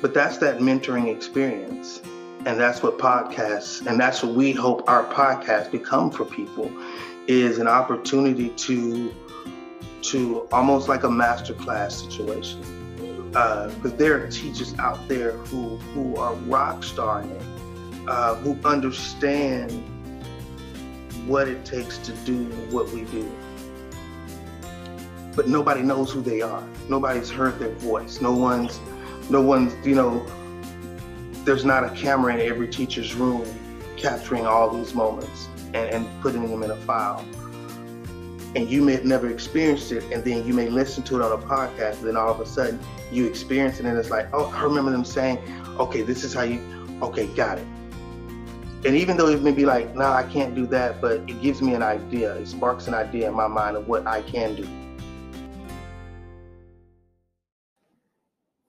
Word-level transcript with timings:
But 0.00 0.14
that's 0.14 0.38
that 0.38 0.58
mentoring 0.58 1.14
experience. 1.14 2.00
And 2.44 2.60
that's 2.60 2.82
what 2.82 2.98
podcasts, 2.98 3.84
and 3.86 3.98
that's 3.98 4.22
what 4.22 4.34
we 4.34 4.52
hope 4.52 4.88
our 4.88 5.04
podcast 5.12 5.72
become 5.72 6.10
for 6.12 6.24
people, 6.24 6.70
is 7.26 7.58
an 7.58 7.66
opportunity 7.66 8.50
to 8.50 9.12
to 10.02 10.46
almost 10.52 10.88
like 10.88 11.02
a 11.02 11.08
masterclass 11.08 12.08
situation. 12.08 12.60
Because 13.32 13.92
uh, 13.92 13.96
there 13.96 14.22
are 14.22 14.28
teachers 14.28 14.78
out 14.78 15.08
there 15.08 15.32
who 15.32 15.76
who 15.76 16.16
are 16.16 16.34
rock 16.34 16.84
starring 16.84 17.36
uh, 18.08 18.34
who 18.36 18.58
understand 18.64 19.72
what 21.26 21.48
it 21.48 21.64
takes 21.64 21.98
to 21.98 22.12
do 22.24 22.44
what 22.70 22.88
we 22.90 23.02
do. 23.04 23.30
But 25.34 25.48
nobody 25.48 25.82
knows 25.82 26.12
who 26.12 26.20
they 26.20 26.40
are. 26.40 26.62
Nobody's 26.88 27.30
heard 27.30 27.58
their 27.58 27.74
voice. 27.74 28.20
No 28.20 28.32
one's, 28.32 28.78
no 29.30 29.40
one's, 29.40 29.74
you 29.86 29.94
know, 29.94 30.24
there's 31.44 31.64
not 31.64 31.84
a 31.84 31.90
camera 31.90 32.34
in 32.34 32.40
every 32.40 32.68
teacher's 32.68 33.14
room 33.14 33.46
capturing 33.96 34.46
all 34.46 34.70
these 34.70 34.94
moments 34.94 35.48
and, 35.68 35.76
and 35.76 36.22
putting 36.22 36.48
them 36.48 36.62
in 36.62 36.70
a 36.70 36.76
file. 36.76 37.24
And 38.54 38.68
you 38.68 38.82
may 38.82 38.92
have 38.92 39.04
never 39.04 39.28
experienced 39.28 39.92
it, 39.92 40.04
and 40.12 40.24
then 40.24 40.46
you 40.46 40.54
may 40.54 40.68
listen 40.68 41.02
to 41.04 41.16
it 41.16 41.22
on 41.22 41.32
a 41.32 41.46
podcast, 41.46 41.98
and 41.98 42.08
then 42.08 42.16
all 42.16 42.30
of 42.30 42.40
a 42.40 42.46
sudden 42.46 42.80
you 43.12 43.26
experience 43.26 43.80
it, 43.80 43.86
and 43.86 43.98
it's 43.98 44.10
like, 44.10 44.28
oh, 44.32 44.46
I 44.46 44.62
remember 44.62 44.90
them 44.90 45.04
saying, 45.04 45.38
okay, 45.78 46.02
this 46.02 46.24
is 46.24 46.32
how 46.32 46.42
you, 46.42 46.60
okay, 47.02 47.26
got 47.34 47.58
it 47.58 47.66
and 48.86 48.94
even 48.94 49.16
though 49.16 49.26
it 49.26 49.42
may 49.42 49.50
be 49.50 49.66
like, 49.66 49.94
no, 49.94 50.02
nah, 50.02 50.14
I 50.14 50.22
can't 50.22 50.54
do 50.54 50.64
that, 50.68 51.00
but 51.00 51.28
it 51.28 51.42
gives 51.42 51.60
me 51.60 51.74
an 51.74 51.82
idea. 51.82 52.34
It 52.36 52.46
sparks 52.46 52.86
an 52.86 52.94
idea 52.94 53.28
in 53.28 53.34
my 53.34 53.48
mind 53.48 53.76
of 53.76 53.88
what 53.88 54.06
I 54.06 54.22
can 54.22 54.54
do. 54.54 54.68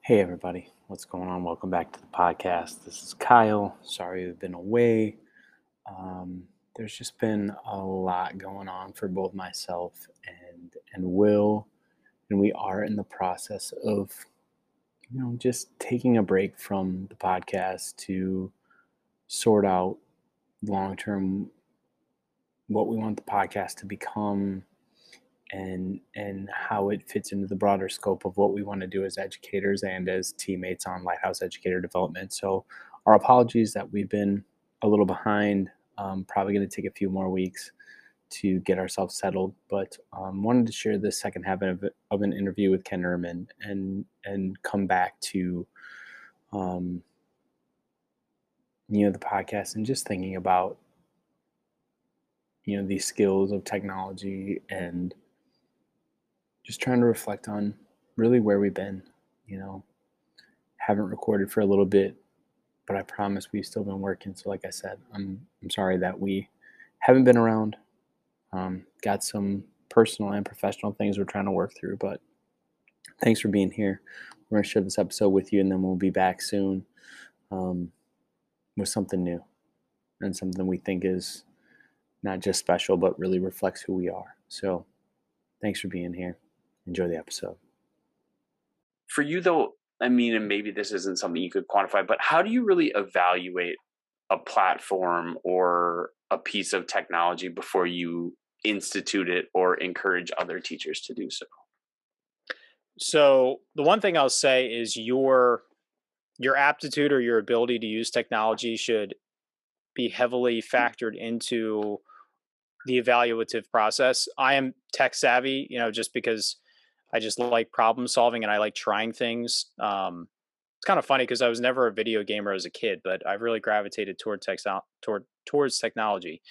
Hey, 0.07 0.21
everybody. 0.21 0.69
What's 0.87 1.03
going 1.03 1.27
on? 1.27 1.43
Welcome 1.43 1.69
back 1.69 1.91
to 1.91 1.99
the 1.99 2.07
podcast. 2.07 2.85
This 2.85 3.03
is 3.03 3.13
Kyle. 3.13 3.75
Sorry 3.83 4.25
we've 4.25 4.39
been 4.39 4.53
away. 4.53 5.17
Um, 5.85 6.43
there's 6.77 6.97
just 6.97 7.19
been 7.19 7.53
a 7.69 7.77
lot 7.77 8.37
going 8.37 8.69
on 8.69 8.93
for 8.93 9.09
both 9.09 9.33
myself 9.33 10.07
and 10.25 10.71
and 10.93 11.03
Will, 11.03 11.67
and 12.29 12.39
we 12.39 12.53
are 12.53 12.85
in 12.85 12.95
the 12.95 13.03
process 13.03 13.73
of, 13.83 14.09
you 15.11 15.19
know, 15.19 15.35
just 15.37 15.77
taking 15.77 16.15
a 16.15 16.23
break 16.23 16.57
from 16.57 17.07
the 17.09 17.15
podcast 17.15 17.97
to 17.97 18.49
sort 19.27 19.65
out 19.65 19.97
long 20.63 20.95
term 20.95 21.49
what 22.67 22.87
we 22.87 22.95
want 22.95 23.17
the 23.17 23.29
podcast 23.29 23.75
to 23.79 23.85
become 23.85 24.63
and 25.51 25.99
and 26.15 26.49
how 26.53 26.89
it 26.89 27.07
fits 27.09 27.31
into 27.31 27.47
the 27.47 27.55
broader 27.55 27.89
scope 27.89 28.25
of 28.25 28.35
what 28.37 28.53
we 28.53 28.63
want 28.63 28.81
to 28.81 28.87
do 28.87 29.05
as 29.05 29.17
educators 29.17 29.83
and 29.83 30.09
as 30.09 30.33
teammates 30.33 30.85
on 30.85 31.03
Lighthouse 31.03 31.41
Educator 31.41 31.79
Development. 31.79 32.33
So 32.33 32.65
our 33.05 33.13
apologies 33.13 33.73
that 33.73 33.91
we've 33.91 34.09
been 34.09 34.43
a 34.81 34.87
little 34.87 35.05
behind. 35.05 35.69
Um, 35.97 36.25
probably 36.25 36.53
going 36.53 36.67
to 36.67 36.75
take 36.75 36.85
a 36.85 36.93
few 36.93 37.09
more 37.09 37.29
weeks 37.29 37.71
to 38.29 38.59
get 38.59 38.77
ourselves 38.77 39.15
settled, 39.17 39.55
but 39.69 39.97
um, 40.13 40.43
wanted 40.43 40.67
to 40.67 40.73
share 40.73 40.97
the 40.97 41.11
second 41.11 41.43
half 41.43 41.61
of, 41.61 41.83
of 42.11 42.21
an 42.21 42.33
interview 42.33 42.69
with 42.69 42.83
Ken 42.83 43.01
Ehrman 43.01 43.47
and 43.61 44.05
and 44.25 44.61
come 44.61 44.85
back 44.85 45.19
to 45.21 45.65
um, 46.53 47.01
you 48.89 49.05
know 49.05 49.11
the 49.11 49.19
podcast 49.19 49.75
and 49.75 49.85
just 49.85 50.07
thinking 50.07 50.35
about 50.35 50.77
you 52.65 52.77
know 52.77 52.87
these 52.87 53.05
skills 53.05 53.51
of 53.51 53.63
technology 53.63 54.61
and 54.69 55.15
just 56.67 56.81
trying 56.81 56.99
to 56.99 57.05
reflect 57.05 57.47
on 57.47 57.73
really 58.17 58.39
where 58.39 58.59
we've 58.59 58.73
been 58.73 59.01
you 59.47 59.57
know 59.57 59.83
haven't 60.77 61.09
recorded 61.09 61.51
for 61.51 61.61
a 61.61 61.65
little 61.65 61.85
bit 61.85 62.15
but 62.85 62.95
i 62.95 63.01
promise 63.01 63.51
we've 63.51 63.65
still 63.65 63.83
been 63.83 63.99
working 63.99 64.35
so 64.35 64.49
like 64.49 64.65
i 64.65 64.69
said 64.69 64.99
i'm 65.13 65.39
i'm 65.63 65.69
sorry 65.69 65.97
that 65.97 66.19
we 66.19 66.47
haven't 66.99 67.23
been 67.23 67.37
around 67.37 67.75
um, 68.53 68.83
got 69.01 69.23
some 69.23 69.63
personal 69.89 70.31
and 70.31 70.45
professional 70.45 70.91
things 70.93 71.17
we're 71.17 71.23
trying 71.23 71.45
to 71.45 71.51
work 71.51 71.73
through 71.75 71.97
but 71.97 72.21
thanks 73.23 73.39
for 73.39 73.47
being 73.47 73.71
here 73.71 74.01
we're 74.49 74.61
to 74.61 74.67
share 74.67 74.81
this 74.81 74.99
episode 74.99 75.29
with 75.29 75.51
you 75.51 75.61
and 75.61 75.71
then 75.71 75.81
we'll 75.81 75.95
be 75.95 76.09
back 76.09 76.41
soon 76.41 76.85
um, 77.51 77.91
with 78.77 78.89
something 78.89 79.23
new 79.23 79.43
and 80.21 80.35
something 80.35 80.65
we 80.65 80.77
think 80.77 81.03
is 81.05 81.43
not 82.23 82.39
just 82.39 82.59
special, 82.59 82.97
but 82.97 83.17
really 83.19 83.39
reflects 83.39 83.81
who 83.81 83.93
we 83.93 84.09
are. 84.09 84.35
So 84.47 84.85
thanks 85.61 85.79
for 85.79 85.87
being 85.87 86.13
here. 86.13 86.37
Enjoy 86.87 87.07
the 87.07 87.17
episode. 87.17 87.57
For 89.07 89.21
you, 89.21 89.41
though, 89.41 89.73
I 90.01 90.09
mean, 90.09 90.35
and 90.35 90.47
maybe 90.47 90.71
this 90.71 90.91
isn't 90.91 91.19
something 91.19 91.41
you 91.41 91.51
could 91.51 91.67
quantify, 91.67 92.05
but 92.07 92.17
how 92.21 92.41
do 92.41 92.49
you 92.49 92.63
really 92.65 92.91
evaluate 92.95 93.75
a 94.29 94.37
platform 94.37 95.37
or 95.43 96.11
a 96.31 96.37
piece 96.37 96.73
of 96.73 96.87
technology 96.87 97.47
before 97.47 97.85
you 97.85 98.35
institute 98.63 99.29
it 99.29 99.45
or 99.53 99.75
encourage 99.75 100.31
other 100.37 100.59
teachers 100.59 101.01
to 101.01 101.13
do 101.13 101.29
so? 101.29 101.45
So, 102.99 103.57
the 103.75 103.83
one 103.83 104.01
thing 104.01 104.17
I'll 104.17 104.29
say 104.29 104.67
is 104.67 104.95
your 104.95 105.63
your 106.39 106.55
aptitude 106.55 107.11
or 107.11 107.19
your 107.19 107.39
ability 107.39 107.79
to 107.79 107.85
use 107.85 108.11
technology 108.11 108.75
should 108.75 109.15
be 109.95 110.09
heavily 110.09 110.61
factored 110.61 111.17
into 111.17 111.97
the 112.85 113.01
evaluative 113.01 113.63
process. 113.71 114.27
I 114.37 114.53
am 114.53 114.73
tech 114.93 115.15
savvy, 115.15 115.67
you 115.69 115.79
know, 115.79 115.91
just 115.91 116.13
because 116.13 116.57
I 117.13 117.19
just 117.19 117.39
like 117.39 117.71
problem 117.71 118.07
solving 118.07 118.43
and 118.43 118.51
I 118.51 118.57
like 118.57 118.75
trying 118.75 119.13
things. 119.13 119.67
Um, 119.79 120.27
it's 120.77 120.85
kind 120.85 120.99
of 120.99 121.05
funny 121.05 121.23
because 121.23 121.41
I 121.41 121.47
was 121.47 121.59
never 121.59 121.87
a 121.87 121.93
video 121.93 122.23
gamer 122.23 122.53
as 122.53 122.65
a 122.65 122.69
kid, 122.69 123.01
but 123.03 123.25
I've 123.25 123.41
really 123.41 123.59
gravitated 123.59 124.19
toward 124.19 124.41
tech 124.41 124.59
toward 125.01 125.25
towards 125.45 125.79
technology. 125.79 126.41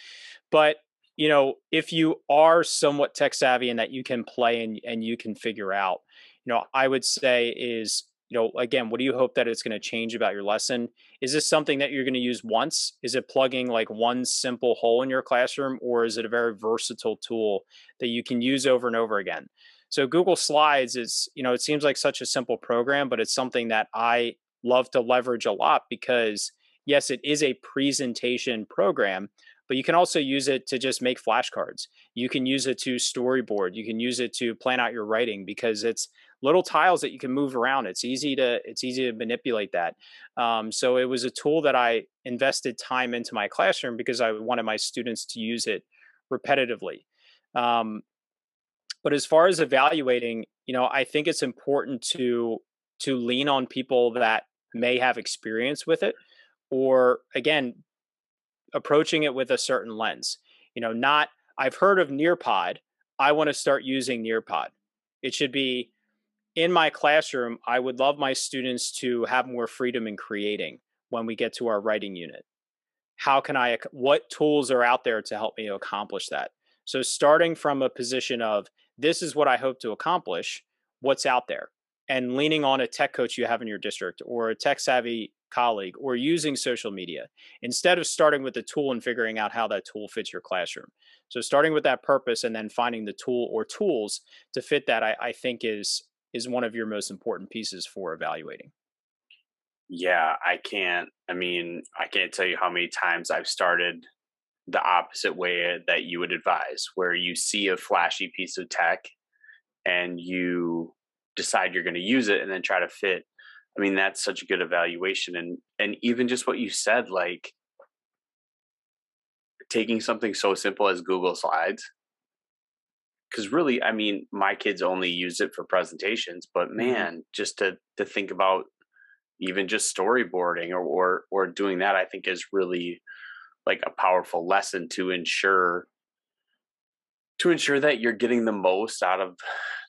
But 0.51 0.77
you 1.17 1.29
know, 1.29 1.55
if 1.71 1.93
you 1.93 2.17
are 2.29 2.63
somewhat 2.63 3.15
tech 3.15 3.35
savvy 3.35 3.71
and 3.71 3.79
that 3.79 3.91
you 3.91 4.03
can 4.03 4.25
play 4.25 4.63
and 4.65 4.81
and 4.85 5.05
you 5.05 5.17
can 5.17 5.35
figure 5.35 5.73
out, 5.73 6.01
you 6.45 6.53
know, 6.53 6.65
I 6.75 6.89
would 6.89 7.05
say 7.05 7.51
is 7.51 8.05
you 8.29 8.39
know, 8.39 8.51
again, 8.59 8.91
what 8.91 8.99
do 8.99 9.05
you 9.05 9.17
hope 9.17 9.35
that 9.37 9.47
it's 9.47 9.63
going 9.63 9.73
to 9.73 9.79
change 9.79 10.15
about 10.15 10.33
your 10.33 10.43
lesson? 10.43 10.89
Is 11.21 11.33
this 11.33 11.49
something 11.49 11.79
that 11.79 11.93
you're 11.93 12.05
going 12.05 12.15
to 12.15 12.21
use 12.21 12.43
once? 12.43 12.97
Is 13.03 13.15
it 13.15 13.29
plugging 13.29 13.69
like 13.69 13.89
one 13.89 14.25
simple 14.25 14.75
hole 14.75 15.03
in 15.03 15.11
your 15.11 15.23
classroom, 15.23 15.79
or 15.81 16.05
is 16.05 16.19
it 16.19 16.25
a 16.25 16.29
very 16.29 16.55
versatile 16.57 17.17
tool 17.17 17.61
that 18.01 18.09
you 18.09 18.25
can 18.25 18.41
use 18.43 18.67
over 18.67 18.89
and 18.89 18.97
over 18.97 19.19
again? 19.19 19.47
So 19.89 20.07
Google 20.07 20.37
Slides 20.37 20.97
is, 20.97 21.29
you 21.35 21.43
know, 21.43 21.53
it 21.53 21.63
seems 21.63 21.85
like 21.85 21.97
such 21.97 22.21
a 22.21 22.27
simple 22.27 22.57
program, 22.57 23.09
but 23.09 23.21
it's 23.21 23.35
something 23.35 23.69
that 23.69 23.89
I 23.95 24.35
love 24.65 24.91
to 24.91 25.01
leverage 25.01 25.47
a 25.47 25.53
lot 25.53 25.83
because 25.89 26.53
yes, 26.87 27.11
it 27.11 27.21
is 27.25 27.43
a 27.43 27.55
presentation 27.63 28.67
program, 28.69 29.29
but 29.69 29.77
you 29.77 29.85
can 29.85 29.95
also 29.95 30.19
use 30.19 30.49
it 30.49 30.67
to 30.69 30.79
just 30.79 31.03
make 31.03 31.23
flashcards. 31.23 31.89
You 32.15 32.29
can 32.29 32.47
use 32.47 32.67
it 32.67 32.79
to 32.83 32.97
storyboard. 32.97 33.71
You 33.75 33.85
can 33.85 34.01
use 34.01 34.21
it 34.21 34.33
to 34.35 34.55
plan 34.55 34.81
out 34.81 34.93
your 34.93 35.05
writing 35.05 35.45
because 35.45 35.85
it's 35.85 36.09
little 36.43 36.63
tiles 36.63 37.01
that 37.01 37.13
you 37.13 37.19
can 37.19 37.33
move 37.33 37.57
around. 37.57 37.87
It's 37.87 38.05
easy 38.05 38.37
to 38.37 38.61
it's 38.65 38.85
easy 38.85 39.11
to 39.11 39.17
manipulate 39.17 39.73
that. 39.73 39.95
Um, 40.41 40.71
so 40.71 40.97
it 40.97 41.05
was 41.05 41.25
a 41.25 41.31
tool 41.31 41.63
that 41.63 41.75
I 41.75 42.05
invested 42.25 42.79
time 42.79 43.15
into 43.15 43.35
my 43.35 43.49
classroom 43.49 43.97
because 43.97 44.21
I 44.21 44.33
wanted 44.33 44.65
my 44.65 44.77
students 44.77 45.25
to 45.27 45.41
use 45.41 45.67
it 45.67 45.83
repetitively. 46.33 47.05
Um, 47.55 48.03
but 49.07 49.13
as 49.13 49.25
far 49.25 49.47
as 49.47 49.61
evaluating, 49.61 50.47
you 50.67 50.73
know, 50.73 50.89
I 50.93 51.05
think 51.05 51.29
it's 51.29 51.45
important 51.45 52.03
to 52.09 52.59
to 53.03 53.15
lean 53.15 53.49
on 53.49 53.69
people 53.69 54.15
that 54.15 54.47
may 54.75 54.99
have 54.99 55.17
experience 55.17 55.87
with 55.87 56.03
it, 56.03 56.17
or 56.73 57.21
again, 57.33 57.85
approaching 58.75 59.23
it 59.23 59.33
with 59.33 59.53
a 59.53 59.59
certain 59.59 59.97
lens. 59.97 60.39
You 60.75 60.83
know, 60.83 60.93
not 60.93 61.29
I've 61.57 61.77
heard 61.77 62.01
of 62.01 62.09
Nearpod. 62.09 62.79
I 63.17 63.31
want 63.31 63.47
to 63.47 63.55
start 63.55 63.85
using 63.85 64.25
Nearpod. 64.25 64.71
It 65.23 65.35
should 65.35 65.53
be 65.53 65.93
in 66.57 66.73
my 66.73 66.91
classroom, 66.91 67.59
I 67.65 67.79
would 67.79 68.01
love 68.01 68.19
my 68.19 68.33
students 68.33 68.91
to 69.03 69.25
have 69.27 69.47
more 69.47 69.69
freedom 69.69 70.09
in 70.09 70.17
creating 70.17 70.81
when 71.11 71.27
we 71.27 71.37
get 71.37 71.53
to 71.59 71.69
our 71.69 71.81
writing 71.81 72.17
unit. 72.17 72.45
How 73.19 73.41
can 73.41 73.57
I, 73.57 73.79
what 73.93 74.29
tools 74.31 74.73
are 74.73 74.83
out 74.83 75.05
there 75.05 75.23
to 75.23 75.37
help 75.37 75.55
me 75.57 75.69
accomplish 75.69 76.27
that? 76.31 76.51
So, 76.87 77.03
starting 77.03 77.55
from 77.55 77.83
a 77.83 77.91
position 77.91 78.41
of 78.41 78.67
this 78.99 79.23
is 79.23 79.35
what 79.35 79.49
I 79.49 79.57
hope 79.57 79.81
to 79.81 79.93
accomplish, 79.93 80.65
what's 81.01 81.27
out 81.27 81.49
there, 81.49 81.69
and 82.09 82.37
leaning 82.37 82.65
on 82.65 82.81
a 82.81 82.87
tech 82.87 83.13
coach 83.13 83.37
you 83.37 83.47
have 83.47 83.63
in 83.63 83.69
your 83.69 83.79
district 83.79 84.23
or 84.25 84.51
a 84.51 84.55
tech 84.55 84.81
savvy 84.81 85.33
colleague 85.51 85.95
or 85.99 86.17
using 86.17 86.57
social 86.57 86.91
media 86.91 87.27
instead 87.63 87.99
of 87.99 88.07
starting 88.07 88.43
with 88.43 88.55
the 88.55 88.63
tool 88.63 88.93
and 88.93 89.03
figuring 89.03 89.39
out 89.39 89.53
how 89.53 89.69
that 89.69 89.85
tool 89.91 90.09
fits 90.09 90.33
your 90.33 90.43
classroom. 90.43 90.87
So, 91.29 91.41
starting 91.41 91.73
with 91.73 91.85
that 91.85 92.03
purpose 92.03 92.45
and 92.45 92.55
then 92.55 92.69
finding 92.69 93.05
the 93.05 93.13
tool 93.13 93.49
or 93.53 93.65
tools 93.65 94.21
to 94.55 94.63
fit 94.63 94.87
that, 94.87 95.03
I, 95.03 95.17
I 95.21 95.33
think 95.33 95.61
is 95.63 96.05
is 96.33 96.49
one 96.49 96.65
of 96.65 96.75
your 96.75 96.87
most 96.87 97.11
important 97.11 97.51
pieces 97.51 97.87
for 97.87 98.13
evaluating. 98.13 98.73
Yeah, 99.89 100.35
I 100.45 100.57
can't. 100.57 101.09
I 101.29 101.35
mean, 101.35 101.83
I 101.99 102.09
can't 102.09 102.33
tell 102.33 102.47
you 102.47 102.57
how 102.61 102.71
many 102.71 102.89
times 102.89 103.31
I've 103.31 103.47
started 103.47 104.05
the 104.69 104.83
opposite 104.83 105.37
way 105.37 105.79
that 105.87 106.05
you 106.05 106.21
would 106.21 106.33
advise, 106.33 106.87
where 106.95 107.15
you 107.15 107.37
see 107.37 107.69
a 107.69 107.77
flashy 107.77 108.33
piece 108.35 108.59
of 108.59 108.69
tech 108.69 109.05
and 109.85 110.21
you 110.21 110.95
decide 111.37 111.75
you're 111.75 111.85
going 111.85 111.95
to 111.95 112.01
use 112.01 112.29
it 112.29 112.41
and 112.41 112.51
then 112.51 112.63
try 112.63 112.81
to 112.81 112.89
fit 112.89 113.25
I 113.77 113.83
mean, 113.83 113.95
that's 113.95 114.25
such 114.25 114.43
a 114.43 114.47
good 114.47 114.61
evaluation. 114.61 115.37
And, 115.37 115.59
and 115.79 115.97
even 116.03 116.29
just 116.29 116.47
what 116.47 116.59
you 116.59 116.71
said, 116.71 117.11
like 117.11 117.53
taking 119.69 120.01
something 120.01 120.33
so 120.33 120.55
simple 120.55 120.89
as 120.89 121.03
Google 121.03 121.35
Slides, 121.35 121.85
because 123.31 123.53
really, 123.53 123.83
I 123.83 123.93
mean, 123.93 124.27
my 124.33 124.55
kids 124.55 124.81
only 124.81 125.11
use 125.11 125.41
it 125.41 125.55
for 125.55 125.65
presentations, 125.65 126.49
but 126.53 126.69
mm-hmm. 126.69 126.77
man, 126.77 127.23
just 127.35 127.59
to, 127.59 127.77
to 127.99 128.07
think 128.07 128.31
about 128.31 128.65
even 129.41 129.69
just 129.69 129.95
storyboarding 129.95 130.71
or, 130.71 130.81
or, 130.81 131.25
or 131.31 131.47
doing 131.47 131.81
that, 131.81 131.97
I 131.97 132.07
think 132.07 132.27
is 132.27 132.47
really 132.53 133.03
like 133.67 133.83
a 133.87 133.91
powerful 133.91 134.47
lesson 134.47 134.89
to 134.91 135.11
ensure 135.11 135.87
to 137.39 137.51
ensure 137.51 137.81
that 137.81 138.01
you're 138.01 138.13
getting 138.13 138.45
the 138.45 138.53
most 138.53 139.03
out 139.03 139.21
of 139.21 139.37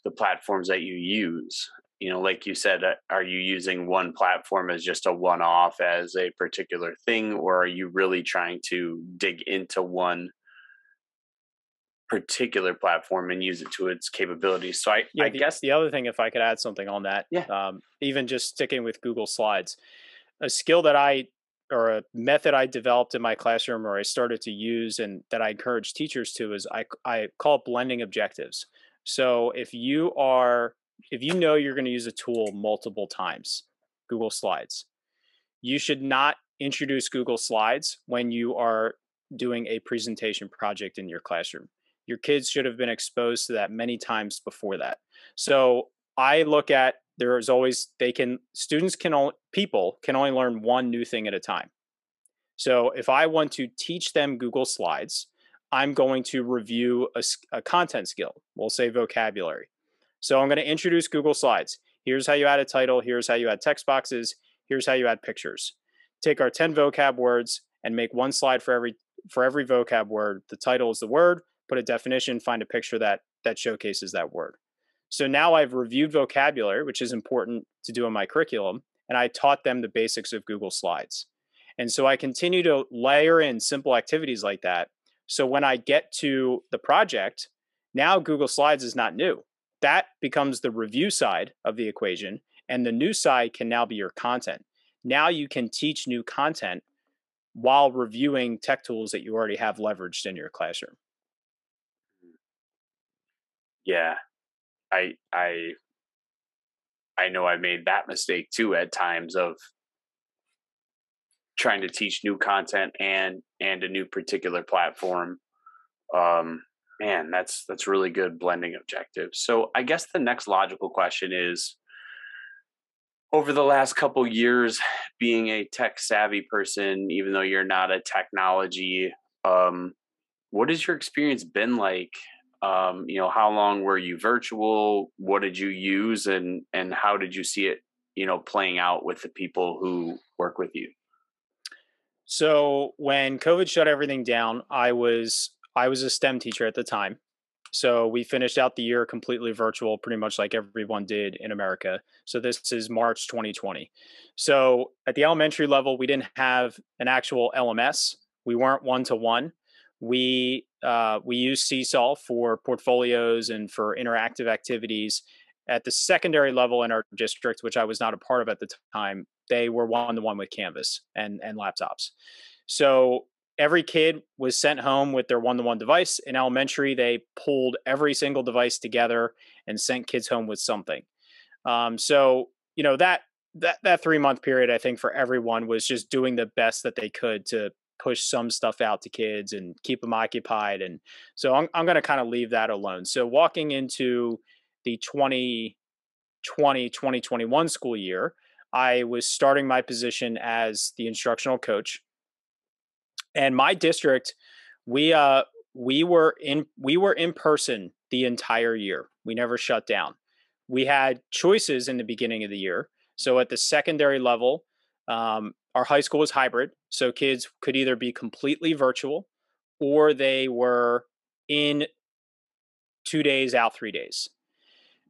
the 0.04 0.12
platforms 0.12 0.68
that 0.68 0.82
you 0.82 0.96
use 0.96 1.70
you 2.00 2.10
know 2.10 2.22
like 2.22 2.46
you 2.46 2.54
said 2.54 2.84
uh, 2.84 2.94
are 3.10 3.24
you 3.24 3.40
using 3.40 3.88
one 3.88 4.14
platform 4.14 4.70
as 4.70 4.84
just 4.84 5.06
a 5.06 5.14
one 5.14 5.42
off 5.42 5.80
as 5.82 6.16
a 6.16 6.32
particular 6.32 6.96
thing 7.06 7.34
or 7.34 7.62
are 7.62 7.68
you 7.68 7.88
really 7.88 8.24
trying 8.24 8.60
to 8.64 9.04
dig 9.18 9.42
into 9.48 9.82
one 9.82 10.30
particular 12.10 12.74
platform 12.74 13.32
and 13.32 13.44
use 13.44 13.62
it 13.62 13.70
to 13.72 13.88
its 13.88 14.10
capabilities 14.10 14.82
so 14.82 14.92
i, 14.92 15.04
yeah, 15.14 15.26
I 15.26 15.30
the, 15.30 15.40
guess 15.40 15.60
the 15.60 15.72
other 15.72 15.92
thing 15.92 16.06
if 16.06 16.20
i 16.20 16.30
could 16.30 16.42
add 16.42 16.60
something 16.60 16.88
on 16.88 17.04
that 17.04 17.26
yeah. 17.32 17.46
Um, 17.46 17.82
even 18.02 18.28
just 18.28 18.50
sticking 18.50 18.84
with 18.84 19.02
google 19.02 19.28
slides 19.28 19.78
a 20.42 20.50
skill 20.50 20.84
that 20.84 20.96
i 20.96 21.28
or 21.72 21.90
a 21.90 22.04
method 22.14 22.54
i 22.54 22.66
developed 22.66 23.16
in 23.16 23.22
my 23.22 23.36
classroom 23.36 23.86
or 23.86 23.98
i 23.98 24.02
started 24.02 24.42
to 24.42 24.52
use 24.52 25.00
and 25.00 25.24
that 25.32 25.42
i 25.42 25.50
encourage 25.50 25.94
teachers 25.94 26.34
to 26.34 26.54
is 26.54 26.68
i, 26.72 26.86
I 27.06 27.28
call 27.38 27.62
blending 27.66 28.02
objectives 28.02 28.66
so 29.04 29.52
if 29.52 29.74
you 29.74 30.14
are 30.16 30.74
if 31.12 31.24
you 31.24 31.34
know 31.34 31.56
you're 31.56 31.76
going 31.76 31.86
to 31.86 31.92
use 31.92 32.08
a 32.08 32.12
tool 32.12 32.52
multiple 32.54 33.08
times, 33.08 33.64
Google 34.10 34.30
Slides, 34.30 34.86
you 35.62 35.80
should 35.80 36.02
not 36.02 36.36
introduce 36.60 37.10
Google 37.10 37.38
Slides 37.38 38.00
when 38.06 38.32
you 38.32 38.56
are 38.56 38.96
doing 39.36 39.68
a 39.68 39.80
presentation 39.80 40.50
project 40.50 40.98
in 40.98 41.10
your 41.10 41.20
classroom. 41.20 41.70
Your 42.06 42.18
kids 42.18 42.50
should 42.50 42.66
have 42.66 42.78
been 42.78 42.90
exposed 42.90 43.48
to 43.48 43.54
that 43.54 43.72
many 43.72 43.98
times 43.98 44.40
before 44.40 44.78
that. 44.78 44.98
So 45.36 45.90
I 46.18 46.44
look 46.44 46.72
at 46.72 46.96
there 47.18 47.38
is 47.38 47.50
always 47.50 47.90
they 48.00 48.12
can 48.12 48.40
students 48.54 48.96
can 48.96 49.14
only 49.14 49.34
people 49.58 49.98
can 50.04 50.16
only 50.16 50.30
learn 50.30 50.62
one 50.62 50.92
new 50.92 51.04
thing 51.04 51.28
at 51.28 51.34
a 51.34 51.40
time. 51.40 51.72
So 52.58 52.92
if 52.92 53.10
I 53.10 53.26
want 53.26 53.52
to 53.54 53.68
teach 53.68 54.14
them 54.14 54.38
Google 54.38 54.66
Slides, 54.66 55.28
I'm 55.72 55.96
going 55.96 56.22
to 56.26 56.44
review 56.44 57.10
a, 57.16 57.24
a 57.52 57.60
content 57.64 58.08
skill. 58.08 58.36
We'll 58.56 58.70
say 58.70 58.90
vocabulary. 58.90 59.70
So 60.20 60.40
I'm 60.40 60.48
going 60.48 60.58
to 60.58 60.72
introduce 60.72 61.08
Google 61.08 61.34
Slides. 61.34 61.80
Here's 62.06 62.28
how 62.28 62.34
you 62.34 62.46
add 62.46 62.60
a 62.60 62.66
title. 62.66 63.02
Here's 63.02 63.28
how 63.28 63.34
you 63.34 63.50
add 63.50 63.62
text 63.62 63.88
boxes. 63.88 64.36
Here's 64.68 64.86
how 64.86 64.94
you 64.94 65.08
add 65.08 65.24
pictures. 65.24 65.74
Take 66.22 66.40
our 66.40 66.52
10 66.52 66.76
vocab 66.76 67.16
words 67.16 67.62
and 67.84 67.96
make 67.96 68.14
one 68.14 68.32
slide 68.32 68.62
for 68.62 68.76
every 68.76 68.96
for 69.32 69.44
every 69.44 69.66
vocab 69.66 70.08
word. 70.08 70.44
The 70.50 70.58
title 70.58 70.92
is 70.92 71.00
the 71.00 71.08
word, 71.08 71.42
put 71.68 71.80
a 71.80 71.84
definition, 71.84 72.40
find 72.40 72.62
a 72.62 72.66
picture 72.68 73.00
that 73.00 73.22
that 73.44 73.58
showcases 73.58 74.12
that 74.12 74.32
word. 74.32 74.56
So 75.10 75.26
now 75.26 75.56
I've 75.56 75.74
reviewed 75.74 76.12
vocabulary, 76.12 76.84
which 76.84 77.02
is 77.02 77.12
important 77.12 77.66
to 77.86 77.92
do 77.92 78.06
in 78.06 78.14
my 78.14 78.28
curriculum, 78.28 78.84
and 79.10 79.18
I 79.18 79.28
taught 79.28 79.64
them 79.64 79.82
the 79.82 79.88
basics 79.88 80.34
of 80.34 80.46
Google 80.46 80.72
Slides. 80.72 81.28
And 81.78 81.92
so 81.92 82.08
I 82.08 82.18
continue 82.18 82.64
to 82.64 82.86
layer 82.92 83.40
in 83.40 83.60
simple 83.60 83.96
activities 83.96 84.44
like 84.44 84.62
that. 84.62 84.90
So 85.28 85.46
when 85.46 85.64
I 85.64 85.78
get 85.78 86.12
to 86.20 86.64
the 86.72 86.80
project, 86.80 87.50
now 87.94 88.20
Google 88.20 88.48
Slides 88.48 88.84
is 88.84 88.96
not 88.96 89.16
new 89.16 89.44
that 89.82 90.06
becomes 90.22 90.62
the 90.62 90.72
review 90.72 91.10
side 91.10 91.54
of 91.64 91.76
the 91.76 91.88
equation 91.88 92.42
and 92.70 92.86
the 92.86 92.92
new 92.92 93.14
side 93.14 93.54
can 93.54 93.70
now 93.70 93.86
be 93.86 93.96
your 93.96 94.10
content 94.12 94.64
now 95.04 95.30
you 95.30 95.48
can 95.48 95.70
teach 95.70 96.08
new 96.08 96.24
content 96.24 96.84
while 97.54 97.92
reviewing 97.92 98.58
tech 98.60 98.84
tools 98.84 99.12
that 99.12 99.24
you 99.24 99.34
already 99.36 99.56
have 99.56 99.78
leveraged 99.78 100.26
in 100.26 100.36
your 100.36 100.50
classroom 100.50 100.96
yeah 103.86 104.16
i 104.92 105.14
i 105.34 105.72
i 107.18 107.30
know 107.30 107.46
i 107.46 107.58
made 107.58 107.86
that 107.86 108.08
mistake 108.08 108.50
too 108.50 108.76
at 108.76 108.92
times 108.92 109.36
of 109.36 109.56
trying 111.58 111.82
to 111.82 111.90
teach 111.90 112.22
new 112.24 112.38
content 112.38 112.94
and 113.00 113.42
and 113.60 113.84
a 113.84 113.90
new 113.90 114.06
particular 114.06 114.64
platform 114.64 115.40
um 116.16 116.62
man, 117.00 117.30
that's 117.32 117.64
that's 117.68 117.88
really 117.88 118.10
good 118.10 118.40
blending 118.40 118.76
objectives. 118.80 119.40
So 119.40 119.72
I 119.76 119.84
guess 119.84 120.08
the 120.12 120.20
next 120.20 120.48
logical 120.48 120.90
question 120.90 121.32
is 121.34 121.78
over 123.34 123.54
the 123.54 123.64
last 123.64 123.94
couple 123.94 124.26
years 124.26 124.80
being 125.20 125.50
a 125.50 125.68
tech 125.72 126.00
savvy 126.00 126.46
person 126.50 127.10
even 127.12 127.34
though 127.34 127.42
you're 127.42 127.66
not 127.66 127.92
a 127.92 128.00
technology 128.00 129.12
um 129.44 129.92
what 130.52 130.70
has 130.70 130.88
your 130.88 130.96
experience 130.96 131.44
been 131.44 131.76
like 131.76 132.14
um 132.62 133.06
you 133.08 133.20
know 133.20 133.30
how 133.30 133.52
long 133.52 133.84
were 133.84 133.98
you 133.98 134.18
virtual 134.18 135.12
what 135.18 135.42
did 135.42 135.58
you 135.58 135.68
use 135.68 136.26
and 136.26 136.64
and 136.74 136.94
how 136.94 137.18
did 137.18 137.36
you 137.36 137.44
see 137.44 137.68
it 137.68 137.80
you 138.16 138.26
know 138.26 138.40
playing 138.40 138.80
out 138.80 139.06
with 139.06 139.22
the 139.22 139.30
people 139.30 139.78
who 139.80 140.18
work 140.40 140.58
with 140.58 140.72
you 140.74 140.92
so 142.26 142.94
when 142.98 143.38
covid 143.38 143.70
shut 143.70 143.88
everything 143.88 144.24
down 144.24 144.64
i 144.72 144.92
was 144.92 145.52
I 145.78 145.90
was 145.90 146.02
a 146.02 146.10
STEM 146.10 146.40
teacher 146.40 146.66
at 146.66 146.74
the 146.74 146.84
time. 146.84 147.20
So 147.72 148.08
we 148.08 148.24
finished 148.24 148.58
out 148.58 148.76
the 148.76 148.82
year 148.82 149.06
completely 149.06 149.52
virtual, 149.52 150.00
pretty 150.00 150.18
much 150.18 150.40
like 150.40 150.56
everyone 150.56 151.06
did 151.06 151.38
in 151.40 151.52
America. 151.52 152.00
So 152.26 152.40
this 152.40 152.72
is 152.72 152.90
March 152.90 153.28
2020. 153.28 153.92
So 154.36 154.92
at 155.06 155.14
the 155.14 155.26
elementary 155.26 155.68
level, 155.68 155.96
we 155.98 156.08
didn't 156.08 156.30
have 156.36 156.80
an 157.00 157.08
actual 157.08 157.54
LMS. 157.56 158.16
We 158.44 158.56
weren't 158.56 158.82
one 158.82 159.04
to 159.06 159.16
one. 159.16 159.54
We 160.00 160.66
uh, 160.84 161.20
we 161.24 161.38
use 161.38 161.64
Seesaw 161.64 162.16
for 162.16 162.58
portfolios 162.58 163.50
and 163.50 163.70
for 163.72 163.96
interactive 164.00 164.48
activities. 164.48 165.24
At 165.70 165.84
the 165.84 165.92
secondary 165.92 166.54
level 166.54 166.84
in 166.84 166.94
our 166.94 167.04
district, 167.16 167.60
which 167.62 167.76
I 167.76 167.84
was 167.84 168.00
not 168.00 168.14
a 168.14 168.18
part 168.18 168.42
of 168.42 168.48
at 168.48 168.60
the 168.60 168.70
time, 168.94 169.28
they 169.50 169.68
were 169.68 169.86
one 169.86 170.16
to 170.16 170.22
one 170.22 170.38
with 170.38 170.50
Canvas 170.50 171.02
and 171.16 171.42
and 171.44 171.58
laptops. 171.58 172.12
So 172.68 173.26
every 173.58 173.84
kid 173.84 174.22
was 174.38 174.56
sent 174.56 174.80
home 174.80 175.12
with 175.12 175.28
their 175.28 175.40
one-to-one 175.40 175.78
device 175.78 176.20
in 176.20 176.36
elementary 176.36 176.94
they 176.94 177.24
pulled 177.36 177.76
every 177.86 178.14
single 178.14 178.44
device 178.44 178.78
together 178.78 179.34
and 179.66 179.80
sent 179.80 180.08
kids 180.08 180.28
home 180.28 180.48
with 180.48 180.60
something 180.60 181.04
um, 181.66 181.98
so 181.98 182.50
you 182.76 182.84
know 182.84 182.96
that 182.96 183.22
that 183.56 183.78
that 183.84 184.02
three 184.04 184.18
month 184.18 184.42
period 184.42 184.70
i 184.70 184.78
think 184.78 185.00
for 185.00 185.12
everyone 185.12 185.68
was 185.68 185.86
just 185.86 186.10
doing 186.10 186.36
the 186.36 186.46
best 186.56 186.84
that 186.84 186.96
they 186.96 187.10
could 187.10 187.46
to 187.46 187.72
push 188.00 188.24
some 188.24 188.50
stuff 188.50 188.82
out 188.82 189.02
to 189.02 189.10
kids 189.10 189.54
and 189.54 189.76
keep 189.84 190.02
them 190.02 190.14
occupied 190.14 190.82
and 190.82 191.00
so 191.36 191.54
i'm, 191.54 191.68
I'm 191.74 191.86
going 191.86 191.96
to 191.96 192.02
kind 192.02 192.20
of 192.20 192.28
leave 192.28 192.50
that 192.52 192.70
alone. 192.70 193.06
So 193.06 193.26
walking 193.26 193.72
into 193.72 194.40
the 194.86 194.98
2020 194.98 196.90
2021 196.90 197.68
school 197.70 197.96
year 197.98 198.34
i 198.74 199.04
was 199.04 199.26
starting 199.26 199.68
my 199.68 199.82
position 199.82 200.38
as 200.38 200.94
the 200.98 201.08
instructional 201.08 201.58
coach. 201.58 202.02
And 203.36 203.56
my 203.56 203.74
district 203.74 204.36
we 204.86 205.14
uh 205.14 205.44
we 205.74 206.04
were 206.04 206.36
in 206.42 206.66
we 206.80 206.98
were 206.98 207.14
in 207.14 207.34
person 207.34 207.92
the 208.10 208.26
entire 208.26 208.76
year. 208.76 209.10
We 209.26 209.36
never 209.36 209.58
shut 209.58 209.86
down. 209.86 210.16
We 210.68 210.86
had 210.86 211.22
choices 211.30 211.88
in 211.88 211.98
the 211.98 212.04
beginning 212.04 212.44
of 212.44 212.50
the 212.50 212.58
year. 212.58 212.90
So 213.16 213.40
at 213.40 213.50
the 213.50 213.58
secondary 213.58 214.20
level 214.20 214.64
um, 215.08 215.54
our 215.78 215.86
high 215.86 216.02
school 216.02 216.20
was 216.20 216.32
hybrid 216.32 216.72
so 216.90 217.12
kids 217.12 217.50
could 217.62 217.76
either 217.76 217.96
be 217.96 218.12
completely 218.12 218.74
virtual 218.74 219.28
or 219.80 220.14
they 220.14 220.48
were 220.48 221.06
in 221.48 221.86
two 223.06 223.24
days 223.24 223.54
out 223.54 223.76
three 223.76 223.92
days 223.92 224.30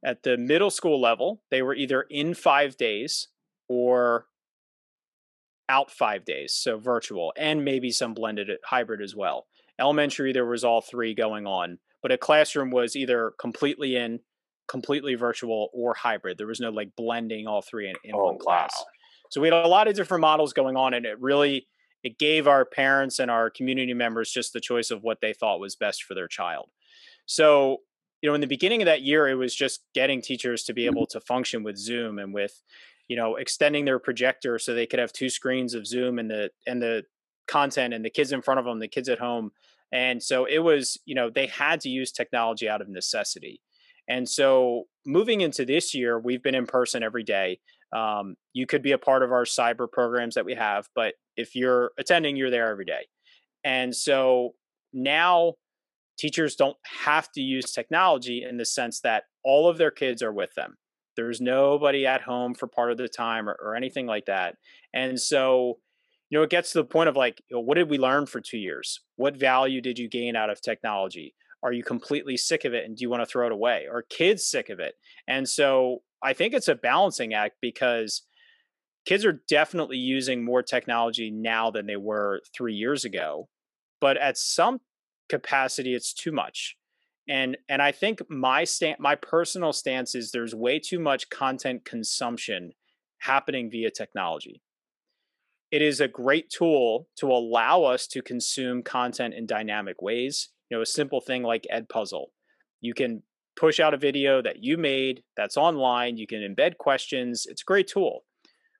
at 0.05 0.23
the 0.23 0.37
middle 0.37 0.69
school 0.69 0.99
level 0.99 1.41
they 1.51 1.61
were 1.61 1.75
either 1.75 2.01
in 2.09 2.33
five 2.33 2.77
days 2.77 3.29
or 3.69 4.25
out 5.69 5.91
five 5.91 6.25
days, 6.25 6.53
so 6.53 6.77
virtual, 6.77 7.33
and 7.37 7.63
maybe 7.63 7.91
some 7.91 8.13
blended 8.13 8.49
hybrid 8.65 9.01
as 9.01 9.15
well. 9.15 9.47
Elementary, 9.79 10.33
there 10.33 10.45
was 10.45 10.63
all 10.63 10.81
three 10.81 11.13
going 11.13 11.45
on, 11.45 11.79
but 12.01 12.11
a 12.11 12.17
classroom 12.17 12.71
was 12.71 12.95
either 12.95 13.33
completely 13.39 13.95
in, 13.95 14.19
completely 14.67 15.15
virtual, 15.15 15.69
or 15.73 15.93
hybrid. 15.93 16.37
There 16.37 16.47
was 16.47 16.59
no 16.59 16.69
like 16.69 16.95
blending 16.95 17.47
all 17.47 17.61
three 17.61 17.89
in, 17.89 17.95
in 18.03 18.15
oh, 18.15 18.25
one 18.25 18.39
class. 18.39 18.73
Wow. 18.79 18.85
So 19.29 19.41
we 19.41 19.47
had 19.47 19.65
a 19.65 19.67
lot 19.67 19.87
of 19.87 19.95
different 19.95 20.21
models 20.21 20.53
going 20.53 20.75
on, 20.75 20.93
and 20.93 21.05
it 21.05 21.19
really 21.19 21.67
it 22.03 22.17
gave 22.19 22.47
our 22.47 22.63
parents 22.63 23.19
and 23.19 23.29
our 23.29 23.49
community 23.49 23.93
members 23.93 24.31
just 24.31 24.53
the 24.53 24.59
choice 24.59 24.91
of 24.91 25.03
what 25.03 25.19
they 25.21 25.33
thought 25.33 25.59
was 25.59 25.75
best 25.75 26.03
for 26.03 26.13
their 26.13 26.27
child. 26.27 26.69
So 27.25 27.79
you 28.21 28.29
know, 28.29 28.33
in 28.33 28.41
the 28.41 28.47
beginning 28.47 28.81
of 28.81 28.87
that 28.87 29.03
year, 29.03 29.27
it 29.27 29.35
was 29.35 29.53
just 29.53 29.81
getting 29.93 30.21
teachers 30.21 30.63
to 30.63 30.73
be 30.73 30.83
mm-hmm. 30.83 30.97
able 30.97 31.07
to 31.07 31.19
function 31.19 31.63
with 31.63 31.77
Zoom 31.77 32.17
and 32.17 32.33
with 32.33 32.61
you 33.07 33.15
know 33.15 33.35
extending 33.35 33.85
their 33.85 33.99
projector 33.99 34.59
so 34.59 34.73
they 34.73 34.85
could 34.85 34.99
have 34.99 35.13
two 35.13 35.29
screens 35.29 35.73
of 35.73 35.87
zoom 35.87 36.19
and 36.19 36.29
the 36.29 36.49
and 36.65 36.81
the 36.81 37.03
content 37.47 37.93
and 37.93 38.03
the 38.03 38.09
kids 38.09 38.31
in 38.31 38.41
front 38.41 38.59
of 38.59 38.65
them 38.65 38.79
the 38.79 38.87
kids 38.87 39.09
at 39.09 39.19
home. 39.19 39.51
And 39.91 40.21
so 40.21 40.45
it 40.45 40.59
was 40.59 40.97
you 41.05 41.15
know 41.15 41.29
they 41.29 41.47
had 41.47 41.81
to 41.81 41.89
use 41.89 42.11
technology 42.11 42.67
out 42.67 42.81
of 42.81 42.89
necessity 42.89 43.61
And 44.07 44.27
so 44.27 44.83
moving 45.05 45.41
into 45.41 45.65
this 45.65 45.93
year, 45.93 46.19
we've 46.19 46.43
been 46.43 46.55
in 46.55 46.65
person 46.65 47.03
every 47.03 47.23
day. 47.23 47.59
Um, 47.95 48.35
you 48.53 48.65
could 48.65 48.81
be 48.81 48.91
a 48.91 48.97
part 48.97 49.23
of 49.23 49.31
our 49.31 49.45
cyber 49.45 49.89
programs 49.91 50.35
that 50.35 50.45
we 50.45 50.55
have, 50.55 50.87
but 50.95 51.13
if 51.35 51.55
you're 51.55 51.91
attending, 51.97 52.35
you're 52.35 52.49
there 52.49 52.69
every 52.69 52.85
day. 52.85 53.07
And 53.63 53.95
so 53.95 54.55
now 54.93 55.53
teachers 56.17 56.55
don't 56.55 56.77
have 57.05 57.31
to 57.33 57.41
use 57.41 57.71
technology 57.71 58.45
in 58.47 58.57
the 58.57 58.65
sense 58.65 59.01
that 59.01 59.23
all 59.43 59.69
of 59.69 59.77
their 59.77 59.91
kids 59.91 60.21
are 60.21 60.33
with 60.33 60.53
them. 60.55 60.75
There's 61.15 61.41
nobody 61.41 62.05
at 62.05 62.21
home 62.21 62.53
for 62.53 62.67
part 62.67 62.91
of 62.91 62.97
the 62.97 63.07
time 63.07 63.49
or, 63.49 63.57
or 63.61 63.75
anything 63.75 64.05
like 64.05 64.25
that. 64.25 64.55
And 64.93 65.19
so, 65.19 65.77
you 66.29 66.37
know, 66.37 66.43
it 66.43 66.49
gets 66.49 66.71
to 66.73 66.79
the 66.79 66.85
point 66.85 67.09
of 67.09 67.15
like, 67.15 67.41
you 67.49 67.55
know, 67.55 67.61
what 67.61 67.75
did 67.75 67.89
we 67.89 67.97
learn 67.97 68.25
for 68.25 68.41
two 68.41 68.57
years? 68.57 69.01
What 69.15 69.37
value 69.37 69.81
did 69.81 69.97
you 69.97 70.09
gain 70.09 70.35
out 70.35 70.49
of 70.49 70.61
technology? 70.61 71.33
Are 71.63 71.73
you 71.73 71.83
completely 71.83 72.37
sick 72.37 72.65
of 72.65 72.73
it 72.73 72.85
and 72.85 72.95
do 72.95 73.01
you 73.01 73.09
want 73.09 73.21
to 73.21 73.25
throw 73.25 73.47
it 73.47 73.51
away? 73.51 73.87
Are 73.91 74.03
kids 74.03 74.45
sick 74.45 74.69
of 74.69 74.79
it? 74.79 74.95
And 75.27 75.47
so 75.47 76.03
I 76.23 76.33
think 76.33 76.53
it's 76.53 76.67
a 76.67 76.75
balancing 76.75 77.33
act 77.33 77.55
because 77.61 78.23
kids 79.05 79.25
are 79.25 79.41
definitely 79.47 79.97
using 79.97 80.43
more 80.43 80.61
technology 80.61 81.31
now 81.31 81.71
than 81.71 81.85
they 81.85 81.95
were 81.95 82.41
three 82.55 82.73
years 82.73 83.05
ago. 83.05 83.47
But 83.99 84.17
at 84.17 84.37
some 84.37 84.81
capacity, 85.29 85.95
it's 85.95 86.13
too 86.13 86.31
much. 86.31 86.77
And 87.29 87.57
and 87.67 87.81
I 87.81 87.91
think 87.91 88.21
my 88.29 88.63
stand 88.63 88.97
my 88.99 89.15
personal 89.15 89.73
stance 89.73 90.15
is 90.15 90.31
there's 90.31 90.55
way 90.55 90.79
too 90.79 90.99
much 90.99 91.29
content 91.29 91.83
consumption 91.83 92.71
happening 93.19 93.69
via 93.69 93.91
technology. 93.91 94.61
It 95.71 95.81
is 95.81 95.99
a 95.99 96.07
great 96.07 96.49
tool 96.49 97.09
to 97.17 97.27
allow 97.27 97.83
us 97.83 98.07
to 98.07 98.21
consume 98.21 98.83
content 98.83 99.33
in 99.33 99.45
dynamic 99.45 100.01
ways. 100.01 100.49
You 100.69 100.77
know, 100.77 100.81
a 100.81 100.85
simple 100.85 101.21
thing 101.21 101.43
like 101.43 101.65
Edpuzzle. 101.73 102.27
You 102.81 102.93
can 102.93 103.23
push 103.55 103.79
out 103.79 103.93
a 103.93 103.97
video 103.97 104.41
that 104.41 104.63
you 104.63 104.77
made 104.77 105.23
that's 105.35 105.57
online, 105.57 106.17
you 106.17 106.27
can 106.27 106.39
embed 106.39 106.77
questions. 106.77 107.45
It's 107.49 107.63
a 107.63 107.65
great 107.65 107.87
tool. 107.87 108.23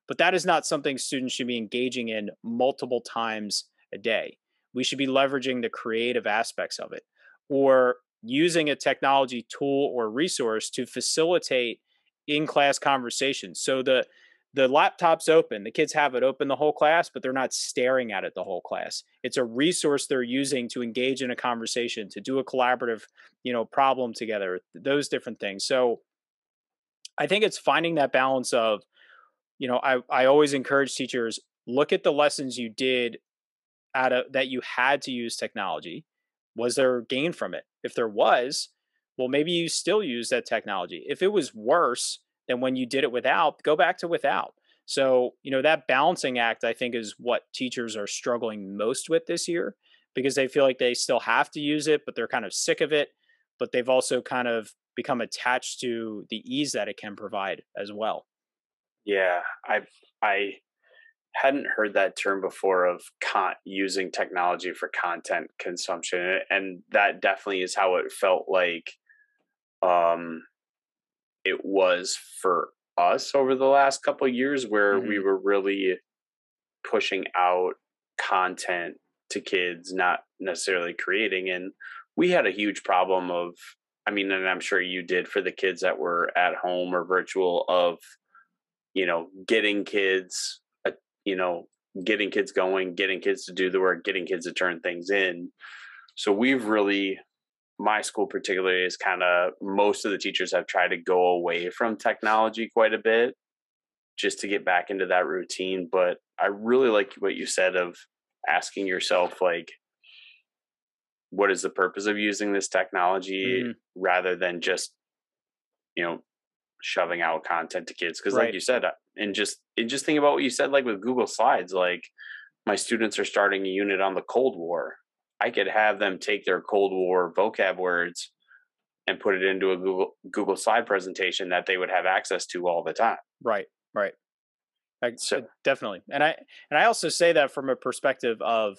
But 0.07 0.19
that 0.19 0.33
is 0.33 0.45
not 0.45 0.65
something 0.65 0.97
students 0.97 1.33
should 1.33 1.47
be 1.47 1.57
engaging 1.57 2.09
in 2.09 2.29
multiple 2.43 3.01
times 3.01 3.65
a 3.93 3.97
day. 3.97 4.37
We 4.73 4.83
should 4.83 4.97
be 4.97 5.07
leveraging 5.07 5.61
the 5.61 5.69
creative 5.69 6.27
aspects 6.27 6.79
of 6.79 6.93
it 6.93 7.03
or 7.49 7.97
using 8.21 8.69
a 8.69 8.75
technology 8.75 9.45
tool 9.49 9.91
or 9.93 10.09
resource 10.09 10.69
to 10.71 10.85
facilitate 10.85 11.79
in-class 12.27 12.77
conversations. 12.79 13.59
So 13.59 13.81
the 13.81 14.05
the 14.53 14.67
laptop's 14.67 15.27
open, 15.27 15.63
the 15.63 15.71
kids 15.71 15.93
have 15.93 16.15
it 16.15 16.23
open 16.23 16.47
the 16.47 16.55
whole 16.55 16.73
class, 16.73 17.09
but 17.09 17.21
they're 17.21 17.33
not 17.33 17.53
staring 17.53 18.11
at 18.11 18.23
it 18.23 18.33
the 18.33 18.43
whole 18.43 18.61
class. 18.61 19.03
It's 19.21 19.37
a 19.37 19.43
resource 19.43 20.07
they're 20.07 20.23
using 20.23 20.67
to 20.69 20.81
engage 20.81 21.21
in 21.21 21.31
a 21.31 21.35
conversation, 21.35 22.09
to 22.09 22.21
do 22.21 22.39
a 22.39 22.45
collaborative, 22.45 23.03
you 23.43 23.53
know, 23.53 23.65
problem 23.65 24.13
together, 24.13 24.61
those 24.73 25.09
different 25.09 25.39
things. 25.39 25.65
So 25.65 25.99
I 27.19 27.27
think 27.27 27.43
it's 27.43 27.57
finding 27.57 27.95
that 27.95 28.11
balance 28.11 28.53
of, 28.53 28.83
you 29.59 29.67
know, 29.67 29.79
I, 29.83 29.97
I 30.09 30.25
always 30.25 30.53
encourage 30.53 30.95
teachers, 30.95 31.39
look 31.67 31.91
at 31.91 32.03
the 32.03 32.13
lessons 32.13 32.57
you 32.57 32.69
did 32.69 33.17
out 33.93 34.13
of 34.13 34.31
that 34.31 34.47
you 34.47 34.61
had 34.75 35.01
to 35.03 35.11
use 35.11 35.35
technology. 35.35 36.05
Was 36.55 36.75
there 36.75 37.01
gain 37.01 37.33
from 37.33 37.53
it? 37.53 37.65
If 37.83 37.93
there 37.93 38.07
was, 38.07 38.69
well, 39.17 39.27
maybe 39.27 39.51
you 39.51 39.67
still 39.67 40.03
use 40.03 40.29
that 40.29 40.45
technology. 40.45 41.03
If 41.07 41.21
it 41.21 41.31
was 41.31 41.53
worse 41.53 42.19
than 42.47 42.61
when 42.61 42.75
you 42.75 42.85
did 42.85 43.03
it 43.03 43.11
without, 43.11 43.61
go 43.63 43.75
back 43.75 43.97
to 43.99 44.07
without. 44.07 44.53
So, 44.85 45.31
you 45.43 45.51
know, 45.51 45.61
that 45.61 45.87
balancing 45.87 46.39
act, 46.39 46.63
I 46.63 46.73
think, 46.73 46.95
is 46.95 47.15
what 47.17 47.43
teachers 47.53 47.97
are 47.97 48.07
struggling 48.07 48.77
most 48.77 49.09
with 49.09 49.25
this 49.25 49.47
year 49.47 49.75
because 50.15 50.35
they 50.35 50.47
feel 50.47 50.63
like 50.63 50.77
they 50.77 50.93
still 50.93 51.19
have 51.19 51.51
to 51.51 51.59
use 51.59 51.87
it, 51.87 52.01
but 52.05 52.15
they're 52.15 52.27
kind 52.27 52.45
of 52.45 52.53
sick 52.53 52.79
of 52.81 52.93
it. 52.93 53.09
But 53.59 53.71
they've 53.71 53.89
also 53.89 54.21
kind 54.21 54.47
of 54.47 54.69
become 54.95 55.19
attached 55.19 55.81
to 55.81 56.25
the 56.29 56.41
ease 56.45 56.71
that 56.71 56.87
it 56.87 56.97
can 56.97 57.15
provide 57.15 57.63
as 57.77 57.91
well. 57.91 58.25
Yeah, 59.05 59.41
I 59.65 59.81
I 60.21 60.53
hadn't 61.33 61.67
heard 61.67 61.93
that 61.93 62.17
term 62.17 62.41
before 62.41 62.85
of 62.85 63.03
con- 63.21 63.53
using 63.63 64.11
technology 64.11 64.73
for 64.73 64.89
content 64.89 65.51
consumption 65.59 66.39
and 66.49 66.81
that 66.91 67.21
definitely 67.21 67.61
is 67.61 67.75
how 67.75 67.97
it 67.97 68.11
felt 68.11 68.45
like 68.47 68.91
um 69.83 70.41
it 71.47 71.61
was 71.63 72.17
for 72.41 72.69
us 72.97 73.33
over 73.35 73.55
the 73.55 73.65
last 73.65 74.03
couple 74.03 74.27
years 74.27 74.65
where 74.65 74.95
mm-hmm. 74.95 75.09
we 75.09 75.19
were 75.19 75.39
really 75.39 75.95
pushing 76.89 77.25
out 77.35 77.73
content 78.19 78.95
to 79.29 79.39
kids 79.39 79.93
not 79.93 80.19
necessarily 80.39 80.93
creating 80.97 81.49
and 81.49 81.71
we 82.15 82.31
had 82.31 82.47
a 82.47 82.51
huge 82.51 82.83
problem 82.83 83.29
of 83.29 83.53
i 84.07 84.11
mean 84.11 84.31
and 84.31 84.47
i'm 84.47 84.59
sure 84.59 84.81
you 84.81 85.03
did 85.03 85.27
for 85.27 85.41
the 85.41 85.51
kids 85.51 85.81
that 85.81 85.99
were 85.99 86.31
at 86.35 86.55
home 86.55 86.95
or 86.95 87.05
virtual 87.05 87.65
of 87.67 87.97
you 88.93 89.05
know 89.05 89.27
getting 89.45 89.83
kids 89.83 90.61
you 91.27 91.35
know, 91.35 91.65
getting 92.05 92.31
kids 92.31 92.53
going, 92.53 92.95
getting 92.95 93.19
kids 93.19 93.43
to 93.45 93.53
do 93.53 93.69
the 93.69 93.81
work, 93.81 94.05
getting 94.05 94.25
kids 94.25 94.45
to 94.45 94.53
turn 94.53 94.79
things 94.79 95.09
in. 95.09 95.51
So 96.15 96.31
we've 96.31 96.63
really, 96.63 97.19
my 97.79 98.01
school 98.01 98.27
particularly 98.27 98.83
is 98.83 98.97
kind 98.97 99.21
of 99.21 99.53
most 99.61 100.05
of 100.05 100.11
the 100.11 100.17
teachers 100.17 100.53
have 100.53 100.67
tried 100.67 100.89
to 100.89 100.97
go 100.97 101.27
away 101.27 101.69
from 101.69 101.95
technology 101.95 102.69
quite 102.73 102.93
a 102.93 102.97
bit 102.97 103.35
just 104.17 104.39
to 104.39 104.47
get 104.47 104.65
back 104.65 104.89
into 104.89 105.05
that 105.07 105.27
routine. 105.27 105.87
But 105.91 106.17
I 106.39 106.47
really 106.47 106.89
like 106.89 107.13
what 107.19 107.35
you 107.35 107.45
said 107.45 107.75
of 107.75 107.95
asking 108.47 108.87
yourself, 108.87 109.41
like, 109.41 109.69
what 111.29 111.51
is 111.51 111.61
the 111.61 111.69
purpose 111.69 112.07
of 112.07 112.17
using 112.17 112.51
this 112.51 112.67
technology 112.67 113.63
mm-hmm. 113.63 113.71
rather 114.01 114.35
than 114.35 114.61
just, 114.61 114.93
you 115.95 116.03
know, 116.03 116.23
shoving 116.81 117.21
out 117.21 117.43
content 117.43 117.87
to 117.87 117.93
kids 117.93 118.19
because 118.19 118.35
right. 118.35 118.45
like 118.45 118.53
you 118.53 118.59
said 118.59 118.85
uh, 118.85 118.91
and 119.15 119.33
just 119.33 119.57
and 119.77 119.89
just 119.89 120.05
think 120.05 120.19
about 120.19 120.33
what 120.33 120.43
you 120.43 120.49
said 120.49 120.71
like 120.71 120.85
with 120.85 121.01
google 121.01 121.25
slides 121.25 121.73
like 121.73 122.03
my 122.67 122.75
students 122.75 123.17
are 123.17 123.25
starting 123.25 123.65
a 123.65 123.69
unit 123.69 123.99
on 123.99 124.13
the 124.13 124.21
cold 124.21 124.55
war 124.55 124.97
i 125.41 125.49
could 125.49 125.67
have 125.67 125.99
them 125.99 126.17
take 126.19 126.45
their 126.45 126.61
cold 126.61 126.91
war 126.91 127.33
vocab 127.35 127.77
words 127.77 128.31
and 129.05 129.19
put 129.19 129.35
it 129.35 129.43
into 129.43 129.71
a 129.71 129.77
google 129.77 130.15
google 130.31 130.55
slide 130.55 130.85
presentation 130.85 131.49
that 131.49 131.65
they 131.65 131.77
would 131.77 131.89
have 131.89 132.05
access 132.05 132.45
to 132.45 132.67
all 132.67 132.83
the 132.83 132.93
time. 132.93 133.17
Right 133.43 133.65
right. 133.93 134.13
I, 135.03 135.11
so, 135.17 135.43
definitely. 135.63 136.01
And 136.11 136.23
i 136.23 136.35
and 136.69 136.79
i 136.79 136.85
also 136.85 137.09
say 137.09 137.33
that 137.33 137.51
from 137.51 137.69
a 137.69 137.75
perspective 137.75 138.41
of 138.41 138.77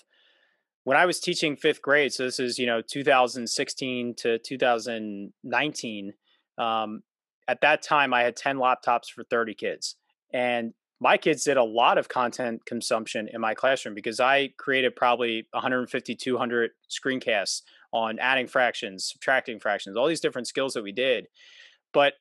when 0.84 0.96
i 0.96 1.06
was 1.06 1.20
teaching 1.20 1.56
fifth 1.56 1.82
grade 1.82 2.12
so 2.12 2.24
this 2.24 2.40
is 2.40 2.58
you 2.58 2.66
know 2.66 2.82
2016 2.82 4.14
to 4.16 4.38
2019 4.38 6.12
um, 6.58 7.02
at 7.48 7.62
that 7.62 7.82
time 7.82 8.12
I 8.12 8.22
had 8.22 8.36
10 8.36 8.56
laptops 8.56 9.10
for 9.12 9.24
30 9.24 9.54
kids. 9.54 9.96
And 10.32 10.74
my 11.00 11.16
kids 11.16 11.44
did 11.44 11.56
a 11.56 11.62
lot 11.62 11.96
of 11.96 12.08
content 12.08 12.64
consumption 12.66 13.28
in 13.32 13.40
my 13.40 13.54
classroom 13.54 13.94
because 13.94 14.18
I 14.18 14.50
created 14.58 14.96
probably 14.96 15.46
150, 15.52 16.14
200 16.14 16.70
screencasts 16.90 17.62
on 17.92 18.18
adding 18.18 18.48
fractions, 18.48 19.10
subtracting 19.12 19.60
fractions, 19.60 19.96
all 19.96 20.08
these 20.08 20.20
different 20.20 20.48
skills 20.48 20.74
that 20.74 20.82
we 20.82 20.92
did. 20.92 21.26
But 21.92 22.14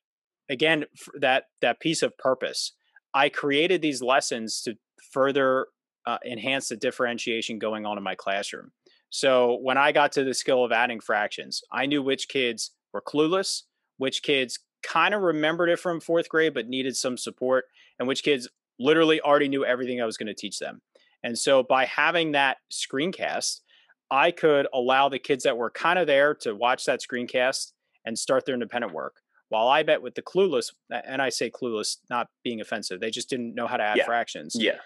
again, 0.50 0.86
that 1.20 1.46
that 1.62 1.80
piece 1.80 2.04
of 2.04 2.18
purpose, 2.18 2.74
I 3.14 3.30
created 3.30 3.82
these 3.82 4.02
lessons 4.02 4.62
to 4.62 4.76
further 5.12 5.68
uh, 6.06 6.20
enhance 6.26 6.70
the 6.70 6.78
differentiation 6.78 7.60
going 7.60 7.86
on 7.86 7.98
in 7.98 8.04
my 8.04 8.16
classroom. 8.16 8.72
So 9.10 9.58
when 9.62 9.78
I 9.78 9.92
got 9.92 10.12
to 10.14 10.24
the 10.24 10.34
skill 10.34 10.64
of 10.64 10.72
adding 10.72 11.00
fractions, 11.00 11.62
I 11.72 11.86
knew 11.86 12.04
which 12.04 12.28
kids 12.28 12.72
were 12.94 13.02
clueless, 13.02 13.64
which 13.98 14.22
kids 14.22 14.60
kind 14.84 15.14
of 15.14 15.22
remembered 15.22 15.70
it 15.70 15.80
from 15.80 16.00
fourth 16.00 16.30
grade, 16.30 16.54
but 16.54 16.68
needed 16.68 16.96
some 16.96 17.18
support, 17.18 17.66
and 18.00 18.08
which 18.08 18.24
kids 18.24 18.48
literally 18.80 19.22
already 19.22 19.48
knew 19.48 19.66
everything 19.66 20.02
I 20.02 20.06
was 20.06 20.18
going 20.18 20.28
to 20.28 20.34
teach 20.34 20.60
them. 20.60 20.82
And 21.24 21.38
so 21.38 21.64
by 21.64 21.86
having 21.86 22.34
that 22.34 22.58
screencast, 22.72 23.62
I 24.10 24.32
could 24.32 24.68
allow 24.74 25.10
the 25.10 25.20
kids 25.20 25.44
that 25.44 25.58
were 25.58 25.70
kind 25.70 26.00
of 26.00 26.08
there 26.08 26.34
to 26.42 26.54
watch 26.56 26.86
that 26.86 27.02
screencast 27.02 27.74
and 28.06 28.18
start 28.18 28.46
their 28.46 28.54
independent 28.54 28.94
work. 28.94 29.16
While 29.50 29.68
I 29.68 29.84
bet 29.84 30.02
with 30.02 30.16
the 30.16 30.22
clueless, 30.22 30.74
and 30.90 31.22
I 31.22 31.30
say 31.30 31.50
clueless, 31.50 31.98
not 32.10 32.28
being 32.44 32.62
offensive, 32.62 33.00
they 33.00 33.12
just 33.12 33.30
didn't 33.30 33.56
know 33.56 33.68
how 33.68 33.78
to 33.78 33.84
add 33.84 33.98
yeah. 33.98 34.06
fractions. 34.06 34.56
Yeah. 34.58 34.78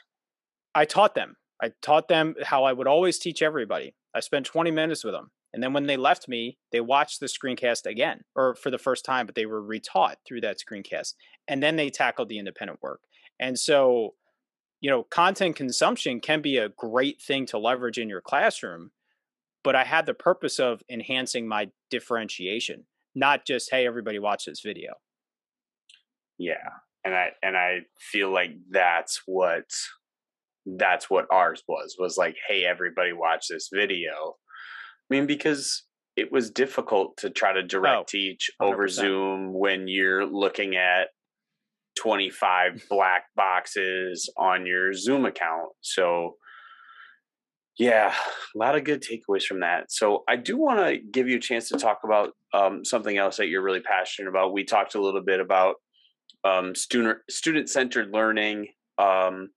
I 0.73 0.85
taught 0.85 1.15
them. 1.15 1.35
I 1.61 1.71
taught 1.81 2.07
them 2.07 2.35
how 2.43 2.63
I 2.63 2.73
would 2.73 2.87
always 2.87 3.19
teach 3.19 3.41
everybody. 3.41 3.95
I 4.15 4.19
spent 4.19 4.45
20 4.45 4.71
minutes 4.71 5.03
with 5.03 5.13
them. 5.13 5.31
And 5.53 5.61
then 5.61 5.73
when 5.73 5.85
they 5.85 5.97
left 5.97 6.27
me, 6.27 6.57
they 6.71 6.79
watched 6.79 7.19
the 7.19 7.25
screencast 7.25 7.85
again, 7.85 8.21
or 8.35 8.55
for 8.55 8.71
the 8.71 8.77
first 8.77 9.03
time, 9.03 9.25
but 9.25 9.35
they 9.35 9.45
were 9.45 9.61
retaught 9.61 10.15
through 10.25 10.41
that 10.41 10.59
screencast. 10.59 11.13
And 11.47 11.61
then 11.61 11.75
they 11.75 11.89
tackled 11.89 12.29
the 12.29 12.39
independent 12.39 12.81
work. 12.81 13.01
And 13.41 13.59
so, 13.59 14.13
you 14.79 14.89
know, 14.89 15.03
content 15.03 15.57
consumption 15.57 16.21
can 16.21 16.41
be 16.41 16.57
a 16.57 16.69
great 16.69 17.21
thing 17.21 17.45
to 17.47 17.57
leverage 17.57 17.97
in 17.97 18.07
your 18.07 18.21
classroom, 18.21 18.91
but 19.63 19.75
I 19.75 19.83
had 19.83 20.05
the 20.05 20.13
purpose 20.13 20.59
of 20.59 20.81
enhancing 20.89 21.47
my 21.47 21.71
differentiation, 21.89 22.85
not 23.13 23.45
just, 23.45 23.71
hey, 23.71 23.85
everybody 23.85 24.19
watch 24.19 24.45
this 24.45 24.61
video. 24.61 24.93
Yeah. 26.37 26.69
And 27.03 27.15
I 27.15 27.29
and 27.41 27.57
I 27.57 27.79
feel 27.99 28.31
like 28.31 28.51
that's 28.69 29.23
what 29.25 29.65
that's 30.77 31.09
what 31.09 31.25
ours 31.31 31.63
was 31.67 31.95
was 31.97 32.19
like 32.19 32.35
hey 32.47 32.65
everybody 32.65 33.11
watch 33.11 33.47
this 33.49 33.69
video 33.73 34.35
I 35.11 35.15
mean, 35.15 35.27
because 35.27 35.83
it 36.15 36.31
was 36.31 36.49
difficult 36.49 37.17
to 37.17 37.29
try 37.29 37.53
to 37.53 37.59
oh, 37.59 37.67
direct 37.67 37.97
Oh, 37.97 38.03
teach 38.07 38.49
over 38.61 38.87
100%. 38.87 38.89
Zoom 38.89 39.53
when 39.53 39.87
you're 39.87 40.25
looking 40.25 40.75
at 40.75 41.09
25 41.95 42.85
black 42.89 43.25
boxes 43.35 44.29
on 44.37 44.65
your 44.65 44.93
Zoom 44.93 45.25
account. 45.25 45.69
So, 45.81 46.35
yeah, 47.77 48.13
a 48.55 48.57
lot 48.57 48.75
of 48.75 48.83
good 48.83 49.03
takeaways 49.03 49.43
from 49.43 49.61
that. 49.61 49.91
So, 49.91 50.23
I 50.27 50.35
do 50.35 50.57
want 50.57 50.79
to 50.79 50.97
give 50.97 51.27
you 51.27 51.37
a 51.37 51.41
chance 51.41 51.69
to 51.69 51.77
talk 51.77 51.99
about 52.03 52.31
um, 52.53 52.83
something 52.85 53.17
else 53.17 53.37
that 53.37 53.47
you're 53.47 53.63
really 53.63 53.81
passionate 53.81 54.29
about. 54.29 54.53
We 54.53 54.63
talked 54.63 54.95
a 54.95 55.01
little 55.01 55.23
bit 55.23 55.39
about 55.39 55.75
um, 56.43 56.75
student 56.75 57.19
student 57.29 57.69
centered 57.69 58.11
learning. 58.11 58.67
Um, 58.97 59.49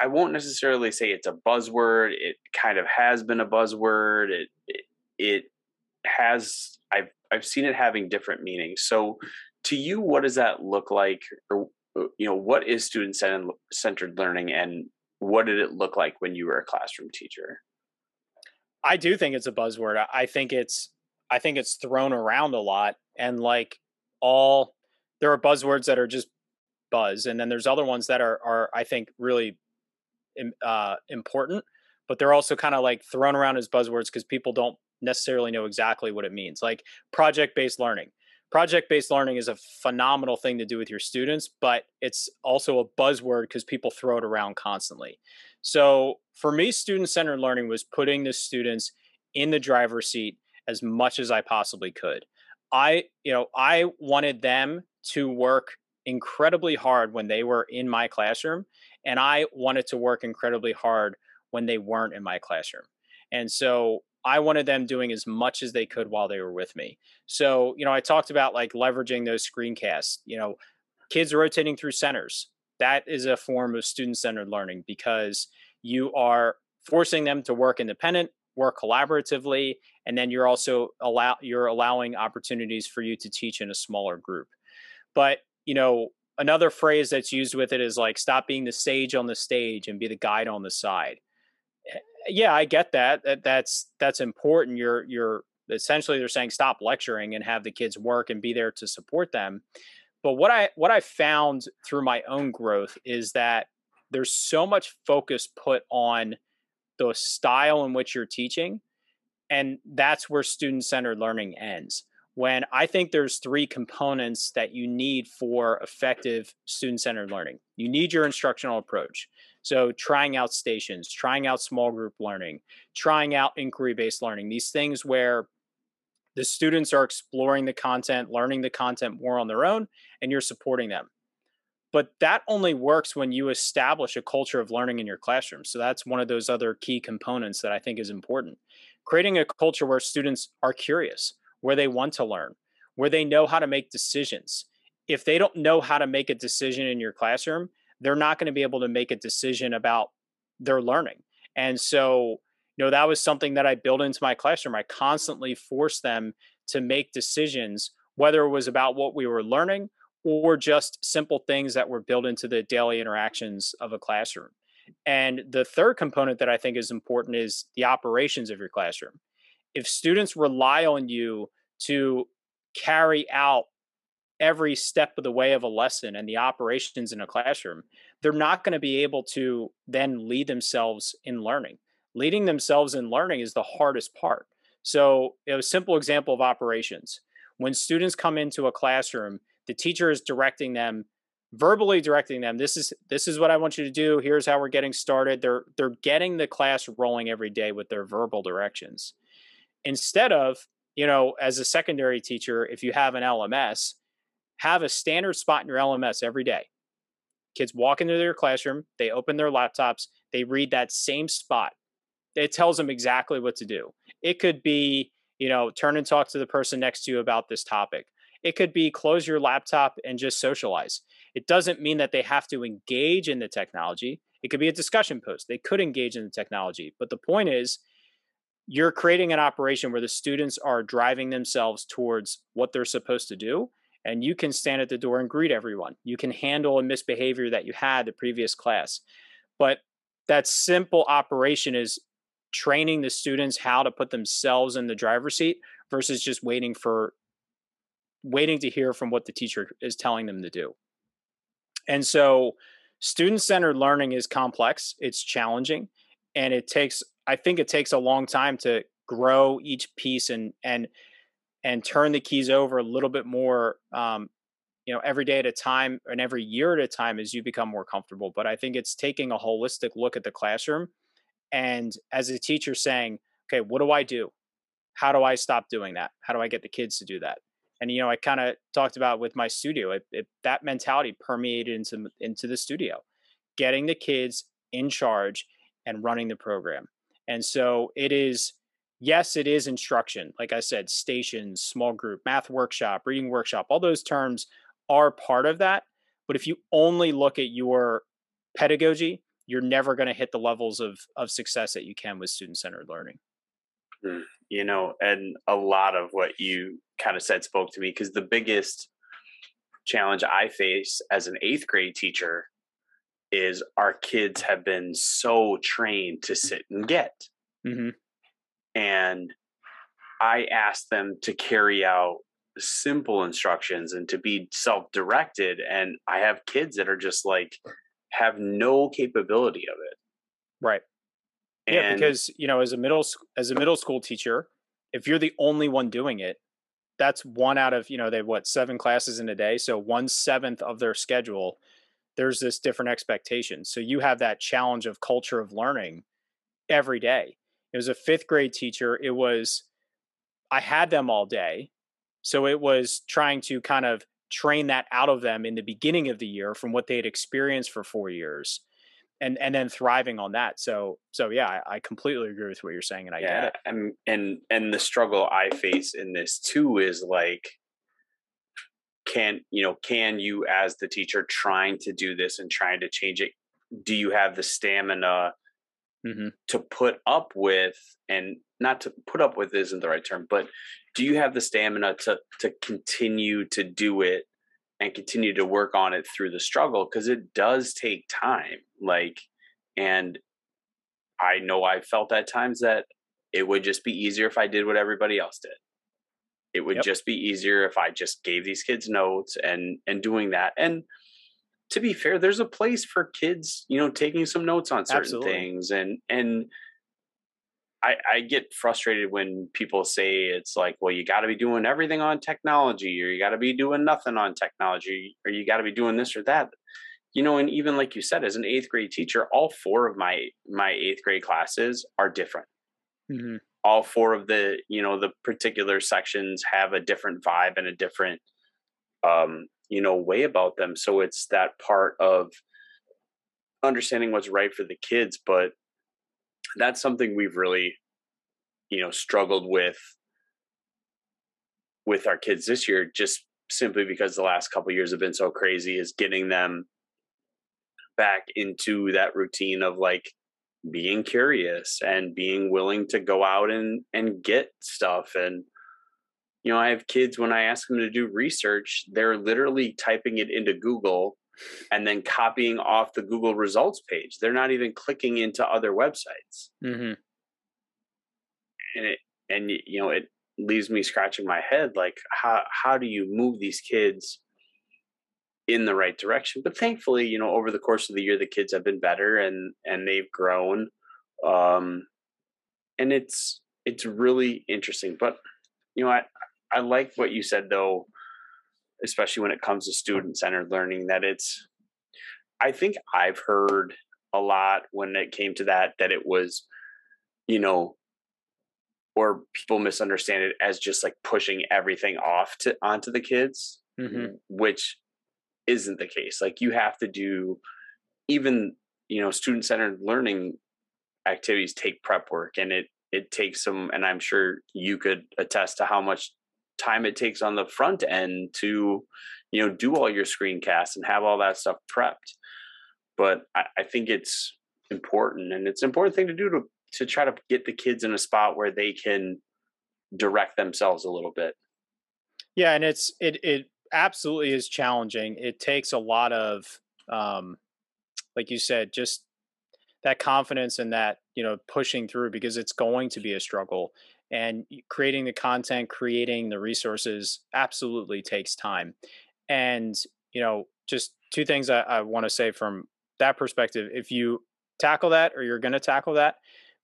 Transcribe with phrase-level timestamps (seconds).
[0.00, 2.12] I won't necessarily say it's a buzzword.
[2.12, 4.30] It kind of has been a buzzword.
[4.30, 4.84] It it,
[5.18, 5.44] it
[6.06, 8.82] has I've I've seen it having different meanings.
[8.82, 9.18] So
[9.64, 13.16] to you, what does that look like, or uh, you know, what is student
[13.72, 14.86] centered learning, and
[15.18, 17.60] what did it look like when you were a classroom teacher?
[18.84, 20.04] I do think it's a buzzword.
[20.12, 20.90] I- think it's
[21.30, 23.78] I think it's thrown around a lot and like
[24.20, 24.74] all
[25.20, 26.28] there are buzzwords that are just
[26.90, 29.56] buzz and then there's other ones that are are I think really
[30.62, 31.64] uh important
[32.08, 35.64] but they're also kind of like thrown around as buzzwords because people don't necessarily know
[35.64, 36.60] exactly what it means.
[36.62, 38.10] Like project based learning.
[38.52, 42.78] Project based learning is a phenomenal thing to do with your students, but it's also
[42.80, 45.18] a buzzword because people throw it around constantly.
[45.62, 48.92] So for me, student centered learning was putting the students
[49.32, 50.36] in the driver's seat
[50.68, 52.26] as much as I possibly could.
[52.70, 54.82] I, you know, I wanted them
[55.12, 58.66] to work incredibly hard when they were in my classroom,
[59.06, 61.16] and I wanted to work incredibly hard
[61.52, 62.84] when they weren't in my classroom.
[63.32, 66.74] And so I wanted them doing as much as they could while they were with
[66.76, 66.98] me.
[67.26, 70.54] So, you know, I talked about like leveraging those screencasts, you know,
[71.10, 72.48] kids rotating through centers.
[72.78, 75.48] That is a form of student centered learning because
[75.82, 79.74] you are forcing them to work independent, work collaboratively,
[80.06, 84.16] and then you're also allow you're allowing opportunities for you to teach in a smaller
[84.16, 84.48] group.
[85.14, 89.14] But, you know, another phrase that's used with it is like stop being the sage
[89.14, 91.18] on the stage and be the guide on the side
[92.28, 93.24] yeah, I get that.
[93.24, 94.76] that that's that's important.
[94.76, 98.72] You're you're essentially they're saying stop lecturing and have the kids work and be there
[98.72, 99.62] to support them.
[100.22, 103.66] But what I what I found through my own growth is that
[104.10, 106.36] there's so much focus put on
[106.98, 108.80] the style in which you're teaching
[109.50, 112.04] and that's where student centered learning ends
[112.34, 117.88] when i think there's three components that you need for effective student centered learning you
[117.88, 119.28] need your instructional approach
[119.62, 122.60] so, trying out stations, trying out small group learning,
[122.94, 125.46] trying out inquiry based learning, these things where
[126.34, 129.86] the students are exploring the content, learning the content more on their own,
[130.20, 131.08] and you're supporting them.
[131.92, 135.64] But that only works when you establish a culture of learning in your classroom.
[135.64, 138.58] So, that's one of those other key components that I think is important.
[139.04, 142.56] Creating a culture where students are curious, where they want to learn,
[142.96, 144.64] where they know how to make decisions.
[145.06, 147.68] If they don't know how to make a decision in your classroom,
[148.02, 150.08] they're not going to be able to make a decision about
[150.60, 151.22] their learning.
[151.56, 152.40] And so,
[152.76, 154.74] you know, that was something that I built into my classroom.
[154.74, 156.34] I constantly forced them
[156.68, 159.90] to make decisions, whether it was about what we were learning
[160.24, 164.50] or just simple things that were built into the daily interactions of a classroom.
[165.06, 169.20] And the third component that I think is important is the operations of your classroom.
[169.74, 171.50] If students rely on you
[171.86, 172.26] to
[172.76, 173.64] carry out
[174.40, 177.82] every step of the way of a lesson and the operations in a classroom,
[178.20, 181.78] they're not going to be able to then lead themselves in learning.
[182.14, 184.46] Leading themselves in learning is the hardest part.
[184.82, 187.20] So, a simple example of operations.
[187.56, 191.04] When students come into a classroom, the teacher is directing them
[191.54, 194.58] verbally directing them this is this is what i want you to do here's how
[194.58, 199.12] we're getting started they're they're getting the class rolling every day with their verbal directions
[199.84, 203.94] instead of you know as a secondary teacher if you have an lms
[204.62, 206.66] have a standard spot in your LMS every day.
[207.56, 211.72] Kids walk into their classroom, they open their laptops, they read that same spot.
[212.36, 213.92] It tells them exactly what to do.
[214.22, 217.48] It could be, you know, turn and talk to the person next to you about
[217.48, 218.06] this topic.
[218.44, 221.00] It could be close your laptop and just socialize.
[221.34, 224.20] It doesn't mean that they have to engage in the technology.
[224.44, 225.46] It could be a discussion post.
[225.48, 226.94] They could engage in the technology.
[227.00, 227.80] But the point is,
[228.68, 233.36] you're creating an operation where the students are driving themselves towards what they're supposed to
[233.36, 233.70] do
[234.04, 235.96] and you can stand at the door and greet everyone.
[236.04, 239.00] You can handle a misbehavior that you had the previous class.
[239.58, 239.78] But
[240.28, 241.98] that simple operation is
[242.52, 245.58] training the students how to put themselves in the driver's seat
[245.90, 247.14] versus just waiting for
[248.22, 250.74] waiting to hear from what the teacher is telling them to do.
[251.88, 252.52] And so
[253.00, 255.88] student centered learning is complex, it's challenging,
[256.34, 260.52] and it takes I think it takes a long time to grow each piece and
[260.64, 260.88] and
[261.64, 264.28] and turn the keys over a little bit more um,
[264.86, 267.42] you know every day at a time and every year at a time as you
[267.42, 270.88] become more comfortable but i think it's taking a holistic look at the classroom
[271.52, 274.30] and as a teacher saying okay what do i do
[274.94, 276.10] how do I stop doing that?
[276.20, 277.38] How do I get the kids to do that?
[277.80, 281.16] And you know, I kind of talked about with my studio, it, it, that mentality
[281.18, 283.00] permeated into into the studio,
[283.56, 285.46] getting the kids in charge
[285.84, 286.86] and running the program.
[287.26, 288.52] And so it is,
[289.02, 290.32] yes, it is instruction.
[290.38, 294.46] Like I said, stations, small group, math workshop, reading workshop, all those terms
[294.88, 295.82] are part of that.
[296.26, 298.02] But if you only look at your
[298.56, 302.30] pedagogy, you're never going to hit the levels of of success that you can with
[302.30, 303.18] student centered learning.
[304.06, 304.20] Hmm
[304.52, 308.12] you know, and a lot of what you kind of said spoke to me because
[308.12, 308.90] the biggest
[309.86, 312.44] challenge I face as an eighth grade teacher
[313.32, 317.14] is our kids have been so trained to sit and get.
[317.66, 317.88] Mm-hmm.
[318.74, 319.32] And
[320.20, 322.18] I ask them to carry out
[322.58, 325.58] simple instructions and to be self directed.
[325.60, 327.56] And I have kids that are just like,
[328.12, 329.98] have no capability of it.
[330.60, 330.82] Right.
[331.66, 333.04] And yeah, because you know, as a middle
[333.36, 334.48] as a middle school teacher,
[334.92, 336.38] if you're the only one doing it,
[336.98, 339.78] that's one out of you know they have what seven classes in a day, so
[339.78, 341.58] one seventh of their schedule.
[342.16, 346.02] There's this different expectation, so you have that challenge of culture of learning
[346.68, 347.36] every day.
[347.72, 348.98] It was a fifth grade teacher.
[349.02, 349.64] It was
[350.50, 351.70] I had them all day,
[352.22, 356.08] so it was trying to kind of train that out of them in the beginning
[356.08, 358.60] of the year from what they had experienced for four years
[359.20, 362.72] and and then thriving on that so so yeah i, I completely agree with what
[362.72, 366.14] you're saying and i yeah, get it and and and the struggle i face in
[366.14, 367.46] this too is like
[369.06, 372.88] can you know can you as the teacher trying to do this and trying to
[372.88, 373.32] change it
[373.84, 375.32] do you have the stamina
[376.06, 376.28] mm-hmm.
[376.48, 377.76] to put up with
[378.08, 380.46] and not to put up with isn't the right term but
[380.94, 384.24] do you have the stamina to to continue to do it
[384.80, 389.20] and continue to work on it through the struggle because it does take time like
[389.76, 390.18] and
[391.20, 392.86] i know i felt at times that
[393.32, 395.52] it would just be easier if i did what everybody else did
[396.54, 396.84] it would yep.
[396.84, 400.82] just be easier if i just gave these kids notes and and doing that and
[401.72, 405.02] to be fair there's a place for kids you know taking some notes on certain
[405.02, 405.32] Absolutely.
[405.32, 406.46] things and and
[407.84, 411.66] I, I get frustrated when people say it's like, well, you got to be doing
[411.66, 415.56] everything on technology, or you got to be doing nothing on technology, or you got
[415.56, 416.50] to be doing this or that.
[417.12, 419.96] You know, and even like you said, as an eighth grade teacher, all four of
[419.96, 422.46] my my eighth grade classes are different.
[423.10, 423.36] Mm-hmm.
[423.64, 427.74] All four of the you know the particular sections have a different vibe and a
[427.74, 428.20] different
[429.06, 430.76] um, you know way about them.
[430.76, 432.30] So it's that part of
[433.62, 435.52] understanding what's right for the kids, but
[436.56, 437.74] that's something we've really
[438.68, 439.78] you know struggled with
[441.86, 445.30] with our kids this year just simply because the last couple years have been so
[445.30, 446.66] crazy is getting them
[447.96, 450.04] back into that routine of like
[450.70, 455.44] being curious and being willing to go out and and get stuff and
[456.42, 460.18] you know i have kids when i ask them to do research they're literally typing
[460.18, 461.16] it into google
[461.70, 464.18] and then copying off the Google results page.
[464.20, 466.50] They're not even clicking into other websites.
[466.64, 466.92] Mm-hmm.
[468.74, 470.04] And it, and you know, it
[470.38, 474.20] leaves me scratching my head like, how, how do you move these kids
[475.46, 476.42] in the right direction?
[476.44, 479.18] But thankfully, you know, over the course of the year, the kids have been better
[479.18, 480.68] and, and they've grown.
[481.26, 481.86] Um,
[482.78, 485.16] and it's, it's really interesting, but
[485.74, 486.02] you know, I,
[486.54, 487.86] I like what you said though
[488.84, 491.46] especially when it comes to student centered learning, that it's,
[492.40, 493.74] I think I've heard
[494.12, 496.46] a lot when it came to that, that it was,
[497.28, 497.76] you know,
[498.94, 504.14] or people misunderstand it as just like pushing everything off to onto the kids, mm-hmm.
[504.28, 504.76] which
[505.46, 506.18] isn't the case.
[506.20, 507.38] Like you have to do
[508.08, 508.54] even,
[508.88, 510.34] you know, student centered learning
[511.08, 515.56] activities take prep work and it it takes some and I'm sure you could attest
[515.56, 516.12] to how much
[516.62, 518.84] time it takes on the front end to
[519.30, 522.16] you know do all your screencasts and have all that stuff prepped.
[522.96, 524.36] But I, I think it's
[524.70, 526.42] important and it's an important thing to do to
[526.74, 529.18] to try to get the kids in a spot where they can
[529.96, 531.34] direct themselves a little bit.
[532.36, 535.16] Yeah and it's it it absolutely is challenging.
[535.18, 536.44] It takes a lot of
[536.90, 537.36] um
[538.16, 539.04] like you said just
[539.84, 543.72] that confidence and that you know pushing through because it's going to be a struggle
[544.12, 548.74] and creating the content creating the resources absolutely takes time.
[549.28, 549.74] And
[550.12, 552.64] you know just two things i, I want to say from
[552.98, 554.22] that perspective if you
[554.60, 556.16] tackle that or you're going to tackle that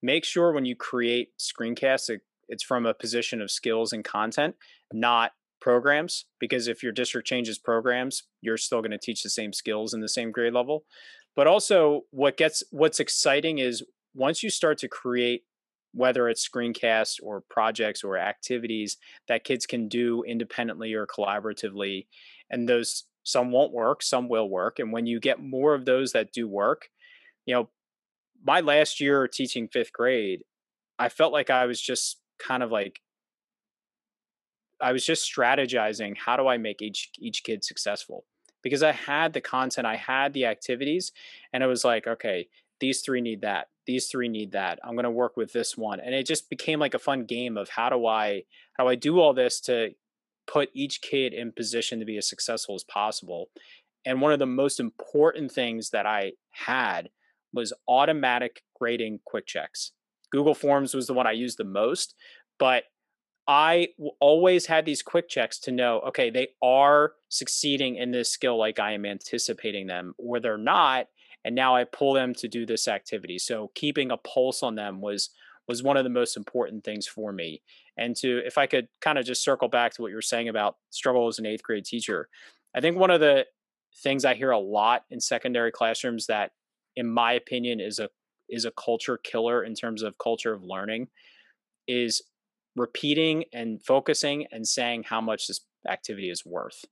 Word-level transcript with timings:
make 0.02 0.24
sure 0.24 0.52
when 0.52 0.64
you 0.64 0.76
create 0.76 1.30
screencasts 1.38 2.08
it, 2.10 2.20
it's 2.48 2.62
from 2.62 2.86
a 2.86 2.94
position 2.94 3.42
of 3.42 3.50
skills 3.50 3.92
and 3.92 4.04
content 4.04 4.54
not 4.92 5.32
programs 5.60 6.26
because 6.38 6.68
if 6.68 6.82
your 6.82 6.92
district 6.92 7.26
changes 7.26 7.58
programs 7.58 8.24
you're 8.40 8.56
still 8.56 8.80
going 8.80 8.92
to 8.92 8.98
teach 8.98 9.22
the 9.22 9.30
same 9.30 9.52
skills 9.52 9.92
in 9.92 10.00
the 10.00 10.08
same 10.08 10.30
grade 10.30 10.52
level. 10.52 10.84
But 11.34 11.46
also 11.46 12.02
what 12.10 12.36
gets 12.36 12.62
what's 12.70 13.00
exciting 13.00 13.58
is 13.58 13.82
once 14.14 14.42
you 14.42 14.50
start 14.50 14.78
to 14.78 14.88
create 14.88 15.42
whether 15.98 16.28
it's 16.28 16.48
screencasts 16.48 17.16
or 17.22 17.42
projects 17.50 18.02
or 18.02 18.16
activities 18.16 18.96
that 19.26 19.44
kids 19.44 19.66
can 19.66 19.88
do 19.88 20.22
independently 20.22 20.94
or 20.94 21.06
collaboratively. 21.06 22.06
And 22.50 22.68
those 22.68 23.04
some 23.24 23.50
won't 23.50 23.72
work, 23.72 24.02
some 24.02 24.28
will 24.28 24.48
work. 24.48 24.78
And 24.78 24.92
when 24.92 25.06
you 25.06 25.20
get 25.20 25.42
more 25.42 25.74
of 25.74 25.84
those 25.84 26.12
that 26.12 26.32
do 26.32 26.48
work, 26.48 26.88
you 27.44 27.54
know, 27.54 27.68
my 28.44 28.60
last 28.60 29.00
year 29.00 29.28
teaching 29.28 29.68
fifth 29.68 29.92
grade, 29.92 30.44
I 30.98 31.08
felt 31.08 31.32
like 31.32 31.50
I 31.50 31.66
was 31.66 31.80
just 31.80 32.20
kind 32.38 32.62
of 32.62 32.70
like 32.70 33.00
I 34.80 34.92
was 34.92 35.04
just 35.04 35.30
strategizing 35.30 36.16
how 36.16 36.36
do 36.36 36.46
I 36.46 36.56
make 36.56 36.80
each 36.80 37.10
each 37.18 37.42
kid 37.42 37.64
successful 37.64 38.24
because 38.62 38.82
I 38.82 38.92
had 38.92 39.32
the 39.32 39.40
content, 39.40 39.86
I 39.86 39.96
had 39.96 40.32
the 40.32 40.46
activities, 40.46 41.12
and 41.52 41.62
it 41.62 41.66
was 41.66 41.84
like, 41.84 42.06
okay, 42.06 42.48
these 42.80 43.02
three 43.02 43.20
need 43.20 43.42
that, 43.42 43.68
these 43.86 44.06
three 44.06 44.28
need 44.28 44.52
that. 44.52 44.78
I'm 44.84 44.94
going 44.94 45.04
to 45.04 45.10
work 45.10 45.36
with 45.36 45.52
this 45.52 45.76
one, 45.76 46.00
and 46.00 46.14
it 46.14 46.26
just 46.26 46.50
became 46.50 46.78
like 46.78 46.94
a 46.94 46.98
fun 46.98 47.24
game 47.24 47.56
of 47.56 47.68
how 47.68 47.88
do 47.88 48.06
I 48.06 48.42
how 48.76 48.84
do 48.84 48.90
I 48.90 48.94
do 48.94 49.20
all 49.20 49.34
this 49.34 49.60
to 49.62 49.90
put 50.46 50.70
each 50.72 51.02
kid 51.02 51.34
in 51.34 51.52
position 51.52 51.98
to 51.98 52.06
be 52.06 52.16
as 52.16 52.28
successful 52.28 52.74
as 52.74 52.84
possible. 52.84 53.50
And 54.06 54.20
one 54.20 54.32
of 54.32 54.38
the 54.38 54.46
most 54.46 54.80
important 54.80 55.52
things 55.52 55.90
that 55.90 56.06
I 56.06 56.32
had 56.50 57.10
was 57.52 57.72
automatic 57.86 58.62
grading 58.78 59.20
quick 59.24 59.46
checks. 59.46 59.92
Google 60.30 60.54
Forms 60.54 60.94
was 60.94 61.06
the 61.06 61.14
one 61.14 61.26
I 61.26 61.32
used 61.32 61.58
the 61.58 61.64
most, 61.64 62.14
but 62.58 62.84
I 63.46 63.88
always 64.20 64.66
had 64.66 64.84
these 64.84 65.02
quick 65.02 65.28
checks 65.28 65.58
to 65.60 65.72
know, 65.72 66.00
okay, 66.00 66.28
they 66.30 66.48
are 66.62 67.12
succeeding 67.30 67.96
in 67.96 68.10
this 68.10 68.30
skill 68.30 68.58
like 68.58 68.78
I 68.78 68.92
am 68.92 69.06
anticipating 69.06 69.86
them, 69.86 70.14
or 70.18 70.38
they're 70.38 70.58
not, 70.58 71.06
and 71.44 71.54
now 71.54 71.76
I 71.76 71.84
pull 71.84 72.12
them 72.12 72.34
to 72.34 72.48
do 72.48 72.66
this 72.66 72.88
activity. 72.88 73.38
So 73.38 73.70
keeping 73.74 74.10
a 74.10 74.16
pulse 74.16 74.62
on 74.62 74.74
them 74.74 75.00
was 75.00 75.30
was 75.68 75.82
one 75.82 75.98
of 75.98 76.04
the 76.04 76.10
most 76.10 76.36
important 76.36 76.82
things 76.82 77.06
for 77.06 77.30
me. 77.30 77.60
And 77.98 78.16
to 78.16 78.38
if 78.44 78.56
I 78.56 78.66
could 78.66 78.88
kind 79.00 79.18
of 79.18 79.26
just 79.26 79.44
circle 79.44 79.68
back 79.68 79.92
to 79.94 80.02
what 80.02 80.08
you 80.08 80.14
were 80.14 80.22
saying 80.22 80.48
about 80.48 80.76
struggle 80.90 81.28
as 81.28 81.38
an 81.38 81.46
eighth 81.46 81.62
grade 81.62 81.84
teacher, 81.84 82.28
I 82.74 82.80
think 82.80 82.96
one 82.96 83.10
of 83.10 83.20
the 83.20 83.46
things 84.02 84.24
I 84.24 84.34
hear 84.34 84.50
a 84.50 84.58
lot 84.58 85.02
in 85.10 85.20
secondary 85.20 85.70
classrooms 85.70 86.26
that, 86.26 86.52
in 86.96 87.08
my 87.08 87.32
opinion, 87.32 87.80
is 87.80 87.98
a 87.98 88.08
is 88.48 88.64
a 88.64 88.70
culture 88.72 89.18
killer 89.18 89.62
in 89.62 89.74
terms 89.74 90.02
of 90.02 90.16
culture 90.18 90.52
of 90.52 90.64
learning 90.64 91.08
is 91.86 92.22
repeating 92.76 93.44
and 93.52 93.82
focusing 93.82 94.46
and 94.52 94.66
saying 94.66 95.02
how 95.02 95.20
much 95.20 95.46
this 95.46 95.60
activity 95.88 96.30
is 96.30 96.46
worth. 96.46 96.84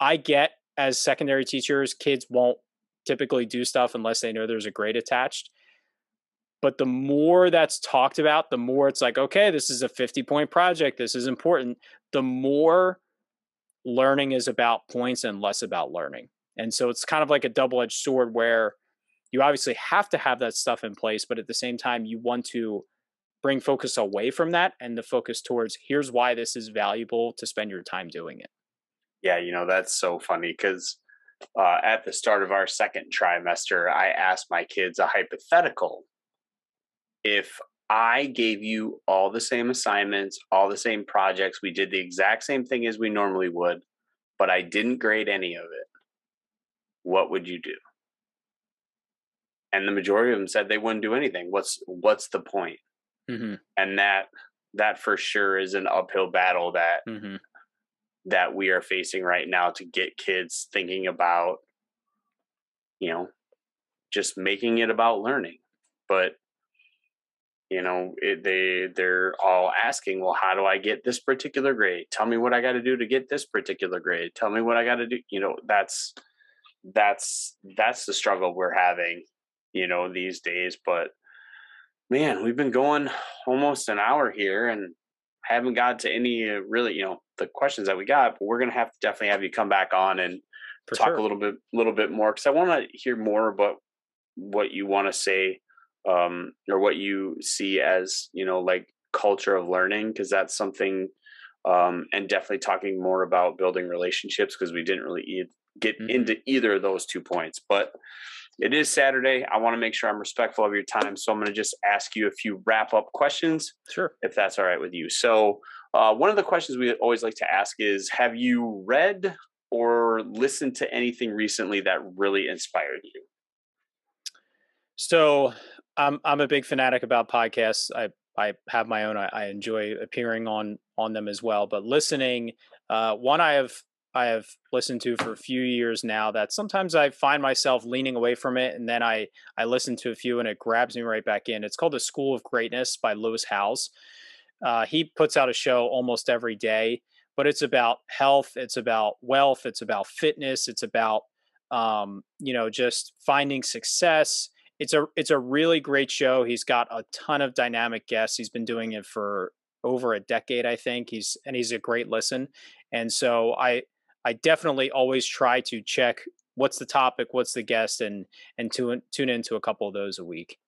I 0.00 0.16
get 0.16 0.52
as 0.76 1.00
secondary 1.00 1.44
teachers, 1.44 1.94
kids 1.94 2.26
won't 2.28 2.58
typically 3.06 3.46
do 3.46 3.64
stuff 3.64 3.94
unless 3.94 4.20
they 4.20 4.32
know 4.32 4.46
there's 4.46 4.66
a 4.66 4.70
grade 4.70 4.96
attached. 4.96 5.50
But 6.62 6.78
the 6.78 6.86
more 6.86 7.50
that's 7.50 7.78
talked 7.78 8.18
about, 8.18 8.50
the 8.50 8.58
more 8.58 8.88
it's 8.88 9.02
like, 9.02 9.18
okay, 9.18 9.50
this 9.50 9.70
is 9.70 9.82
a 9.82 9.88
50 9.88 10.22
point 10.22 10.50
project. 10.50 10.98
This 10.98 11.14
is 11.14 11.26
important. 11.26 11.78
The 12.12 12.22
more 12.22 12.98
learning 13.84 14.32
is 14.32 14.48
about 14.48 14.88
points 14.90 15.24
and 15.24 15.40
less 15.40 15.62
about 15.62 15.92
learning. 15.92 16.28
And 16.56 16.72
so 16.72 16.88
it's 16.88 17.04
kind 17.04 17.22
of 17.22 17.30
like 17.30 17.44
a 17.44 17.48
double 17.48 17.82
edged 17.82 17.98
sword 17.98 18.34
where 18.34 18.74
you 19.30 19.42
obviously 19.42 19.74
have 19.74 20.08
to 20.10 20.18
have 20.18 20.38
that 20.40 20.54
stuff 20.54 20.82
in 20.82 20.94
place, 20.94 21.24
but 21.24 21.38
at 21.38 21.46
the 21.46 21.54
same 21.54 21.76
time, 21.76 22.04
you 22.04 22.18
want 22.18 22.46
to 22.46 22.84
bring 23.42 23.60
focus 23.60 23.96
away 23.96 24.30
from 24.30 24.50
that 24.52 24.72
and 24.80 24.96
the 24.96 25.02
focus 25.02 25.42
towards 25.42 25.78
here's 25.88 26.10
why 26.10 26.34
this 26.34 26.56
is 26.56 26.68
valuable 26.68 27.32
to 27.38 27.46
spend 27.46 27.70
your 27.70 27.82
time 27.82 28.08
doing 28.08 28.40
it. 28.40 28.48
Yeah, 29.22 29.38
you 29.38 29.52
know, 29.52 29.66
that's 29.66 29.94
so 29.94 30.18
funny 30.18 30.52
because 30.52 30.96
uh, 31.58 31.78
at 31.82 32.04
the 32.04 32.12
start 32.12 32.42
of 32.42 32.52
our 32.52 32.66
second 32.66 33.12
trimester, 33.12 33.90
I 33.90 34.08
asked 34.08 34.46
my 34.50 34.64
kids 34.64 34.98
a 34.98 35.06
hypothetical. 35.06 36.04
If 37.24 37.58
I 37.90 38.26
gave 38.26 38.62
you 38.62 39.00
all 39.06 39.30
the 39.30 39.40
same 39.40 39.70
assignments, 39.70 40.38
all 40.50 40.68
the 40.68 40.76
same 40.76 41.04
projects, 41.04 41.60
we 41.62 41.72
did 41.72 41.90
the 41.90 42.00
exact 42.00 42.44
same 42.44 42.64
thing 42.64 42.86
as 42.86 42.98
we 42.98 43.10
normally 43.10 43.48
would, 43.48 43.80
but 44.38 44.50
I 44.50 44.62
didn't 44.62 44.98
grade 44.98 45.28
any 45.28 45.54
of 45.54 45.64
it, 45.64 45.86
what 47.02 47.30
would 47.30 47.46
you 47.46 47.60
do? 47.60 47.74
And 49.72 49.86
the 49.86 49.92
majority 49.92 50.32
of 50.32 50.38
them 50.38 50.48
said 50.48 50.68
they 50.68 50.78
wouldn't 50.78 51.02
do 51.02 51.14
anything. 51.14 51.48
What's 51.50 51.78
what's 51.86 52.28
the 52.28 52.40
point? 52.40 52.78
mm-hmm. 53.30 53.54
and 53.76 53.98
that 53.98 54.26
that 54.74 54.98
for 54.98 55.16
sure 55.16 55.58
is 55.58 55.74
an 55.74 55.86
uphill 55.86 56.30
battle 56.30 56.72
that 56.72 57.00
mm-hmm. 57.08 57.36
That 58.26 58.54
we 58.54 58.70
are 58.70 58.82
facing 58.82 59.22
right 59.22 59.48
now 59.48 59.70
to 59.70 59.84
get 59.84 60.16
kids 60.16 60.68
thinking 60.72 61.06
about 61.06 61.58
you 63.00 63.10
know 63.10 63.28
just 64.12 64.38
making 64.38 64.78
it 64.78 64.90
about 64.90 65.20
learning. 65.20 65.58
But 66.08 66.32
you 67.70 67.82
know 67.82 68.14
it, 68.18 68.44
they 68.44 68.86
they're 68.94 69.34
all 69.44 69.72
asking 69.72 70.20
well 70.20 70.36
how 70.40 70.54
do 70.54 70.64
i 70.64 70.78
get 70.78 71.04
this 71.04 71.20
particular 71.20 71.74
grade? 71.74 72.06
Tell 72.10 72.26
me 72.26 72.36
what 72.36 72.54
i 72.54 72.60
got 72.60 72.72
to 72.72 72.82
do 72.82 72.96
to 72.96 73.06
get 73.06 73.28
this 73.28 73.44
particular 73.44 74.00
grade. 74.00 74.32
Tell 74.34 74.50
me 74.50 74.60
what 74.60 74.76
i 74.76 74.84
got 74.84 74.96
to 74.96 75.06
do 75.06 75.18
you 75.30 75.40
know 75.40 75.56
that's 75.66 76.14
that's 76.94 77.56
that's 77.76 78.06
the 78.06 78.12
struggle 78.12 78.54
we're 78.54 78.74
having 78.74 79.24
you 79.72 79.86
know 79.86 80.12
these 80.12 80.40
days. 80.40 80.76
But 80.84 81.08
man, 82.08 82.44
we've 82.44 82.56
been 82.56 82.70
going 82.70 83.08
almost 83.46 83.88
an 83.88 83.98
hour 83.98 84.30
here 84.30 84.68
and 84.68 84.94
haven't 85.46 85.74
got 85.74 86.00
to 86.00 86.12
any 86.12 86.48
uh, 86.48 86.60
really, 86.68 86.94
you 86.94 87.04
know, 87.04 87.18
the 87.38 87.48
questions 87.52 87.88
that 87.88 87.96
we 87.96 88.04
got. 88.04 88.32
But 88.38 88.46
we're 88.46 88.58
gonna 88.58 88.72
have 88.72 88.90
to 88.90 88.98
definitely 89.00 89.28
have 89.28 89.42
you 89.42 89.50
come 89.50 89.68
back 89.68 89.92
on 89.94 90.18
and 90.18 90.40
For 90.86 90.96
talk 90.96 91.08
sure. 91.08 91.16
a 91.16 91.22
little 91.22 91.38
bit, 91.38 91.54
little 91.72 91.94
bit 91.94 92.10
more 92.10 92.32
because 92.32 92.46
I 92.46 92.50
want 92.50 92.70
to 92.70 92.86
hear 92.92 93.16
more 93.16 93.48
about 93.48 93.76
what 94.36 94.70
you 94.70 94.86
want 94.86 95.08
to 95.08 95.12
say 95.12 95.60
um, 96.08 96.52
or 96.70 96.78
what 96.78 96.96
you 96.96 97.36
see 97.40 97.80
as, 97.80 98.28
you 98.32 98.44
know, 98.44 98.60
like 98.60 98.86
culture 99.12 99.56
of 99.56 99.68
learning 99.68 100.08
because 100.08 100.30
that's 100.30 100.56
something. 100.56 101.08
Um, 101.68 102.06
and 102.12 102.28
definitely 102.28 102.58
talking 102.58 103.02
more 103.02 103.24
about 103.24 103.58
building 103.58 103.88
relationships 103.88 104.54
because 104.56 104.72
we 104.72 104.84
didn't 104.84 105.02
really 105.02 105.22
e- 105.22 105.50
get 105.80 105.98
mm-hmm. 105.98 106.10
into 106.10 106.36
either 106.46 106.74
of 106.74 106.82
those 106.82 107.06
two 107.06 107.20
points, 107.20 107.60
but 107.68 107.90
it 108.58 108.72
is 108.72 108.88
Saturday. 108.88 109.44
I 109.50 109.58
want 109.58 109.74
to 109.74 109.78
make 109.78 109.94
sure 109.94 110.08
I'm 110.08 110.18
respectful 110.18 110.64
of 110.64 110.72
your 110.72 110.82
time. 110.82 111.16
So 111.16 111.30
I'm 111.30 111.38
going 111.38 111.46
to 111.46 111.52
just 111.52 111.76
ask 111.84 112.16
you 112.16 112.26
a 112.26 112.30
few 112.30 112.62
wrap 112.64 112.94
up 112.94 113.06
questions. 113.12 113.74
Sure. 113.90 114.12
If 114.22 114.34
that's 114.34 114.58
all 114.58 114.64
right 114.64 114.80
with 114.80 114.94
you. 114.94 115.10
So, 115.10 115.60
uh, 115.94 116.14
one 116.14 116.30
of 116.30 116.36
the 116.36 116.42
questions 116.42 116.76
we 116.76 116.92
always 116.94 117.22
like 117.22 117.34
to 117.34 117.52
ask 117.52 117.76
is 117.78 118.10
Have 118.10 118.36
you 118.36 118.84
read 118.86 119.36
or 119.70 120.22
listened 120.22 120.76
to 120.76 120.92
anything 120.92 121.30
recently 121.30 121.80
that 121.82 121.98
really 122.16 122.48
inspired 122.48 123.00
you? 123.02 123.22
So, 124.96 125.52
I'm, 125.98 126.18
I'm 126.24 126.40
a 126.40 126.48
big 126.48 126.64
fanatic 126.64 127.02
about 127.02 127.30
podcasts. 127.30 127.90
I, 127.94 128.08
I 128.38 128.54
have 128.68 128.86
my 128.86 129.04
own. 129.04 129.16
I, 129.16 129.28
I 129.32 129.46
enjoy 129.46 129.94
appearing 129.94 130.46
on 130.46 130.78
on 130.98 131.12
them 131.12 131.28
as 131.28 131.42
well. 131.42 131.66
But 131.66 131.84
listening, 131.84 132.52
uh, 132.88 133.14
one 133.14 133.40
I 133.40 133.54
have 133.54 133.72
I 134.16 134.26
have 134.26 134.46
listened 134.72 135.02
to 135.02 135.16
for 135.18 135.32
a 135.32 135.36
few 135.36 135.60
years 135.60 136.02
now 136.02 136.30
that 136.30 136.50
sometimes 136.50 136.94
I 136.94 137.10
find 137.10 137.42
myself 137.42 137.84
leaning 137.84 138.16
away 138.16 138.34
from 138.34 138.56
it 138.56 138.74
and 138.74 138.88
then 138.88 139.02
I 139.02 139.26
I 139.58 139.66
listen 139.66 139.94
to 139.96 140.10
a 140.10 140.14
few 140.14 140.40
and 140.40 140.48
it 140.48 140.58
grabs 140.58 140.96
me 140.96 141.02
right 141.02 141.24
back 141.24 141.50
in. 141.50 141.64
It's 141.64 141.76
called 141.76 141.92
The 141.92 142.00
School 142.00 142.34
of 142.34 142.42
Greatness 142.42 142.96
by 142.96 143.12
Lewis 143.12 143.44
Howes. 143.44 143.90
Uh, 144.64 144.86
he 144.86 145.12
puts 145.16 145.36
out 145.36 145.50
a 145.50 145.52
show 145.52 145.86
almost 145.86 146.30
every 146.30 146.56
day, 146.56 147.02
but 147.36 147.46
it's 147.46 147.60
about 147.60 147.98
health, 148.08 148.52
it's 148.56 148.78
about 148.78 149.16
wealth, 149.20 149.66
it's 149.66 149.82
about 149.82 150.06
fitness, 150.06 150.66
it's 150.66 150.82
about 150.82 151.22
um, 151.70 152.22
you 152.38 152.54
know 152.54 152.70
just 152.70 153.12
finding 153.24 153.62
success. 153.62 154.48
It's 154.78 154.94
a 154.94 155.06
it's 155.16 155.30
a 155.30 155.38
really 155.38 155.80
great 155.80 156.10
show. 156.10 156.42
He's 156.42 156.64
got 156.64 156.88
a 156.90 157.04
ton 157.12 157.42
of 157.42 157.54
dynamic 157.54 158.06
guests. 158.06 158.38
He's 158.38 158.50
been 158.50 158.64
doing 158.64 158.92
it 158.92 159.04
for 159.04 159.52
over 159.84 160.14
a 160.14 160.20
decade, 160.20 160.64
I 160.64 160.76
think. 160.76 161.10
He's 161.10 161.36
and 161.44 161.54
he's 161.54 161.72
a 161.72 161.78
great 161.78 162.08
listen. 162.08 162.48
And 162.92 163.12
so 163.12 163.54
I 163.58 163.82
I 164.26 164.32
definitely 164.32 164.90
always 164.90 165.24
try 165.24 165.60
to 165.60 165.80
check 165.80 166.22
what's 166.56 166.78
the 166.78 166.84
topic, 166.84 167.28
what's 167.30 167.52
the 167.52 167.62
guest, 167.62 168.00
and 168.00 168.26
and 168.58 168.72
tune 168.72 169.02
tune 169.12 169.28
into 169.28 169.54
a 169.54 169.60
couple 169.60 169.86
of 169.86 169.94
those 169.94 170.18
a 170.18 170.24
week. 170.24 170.58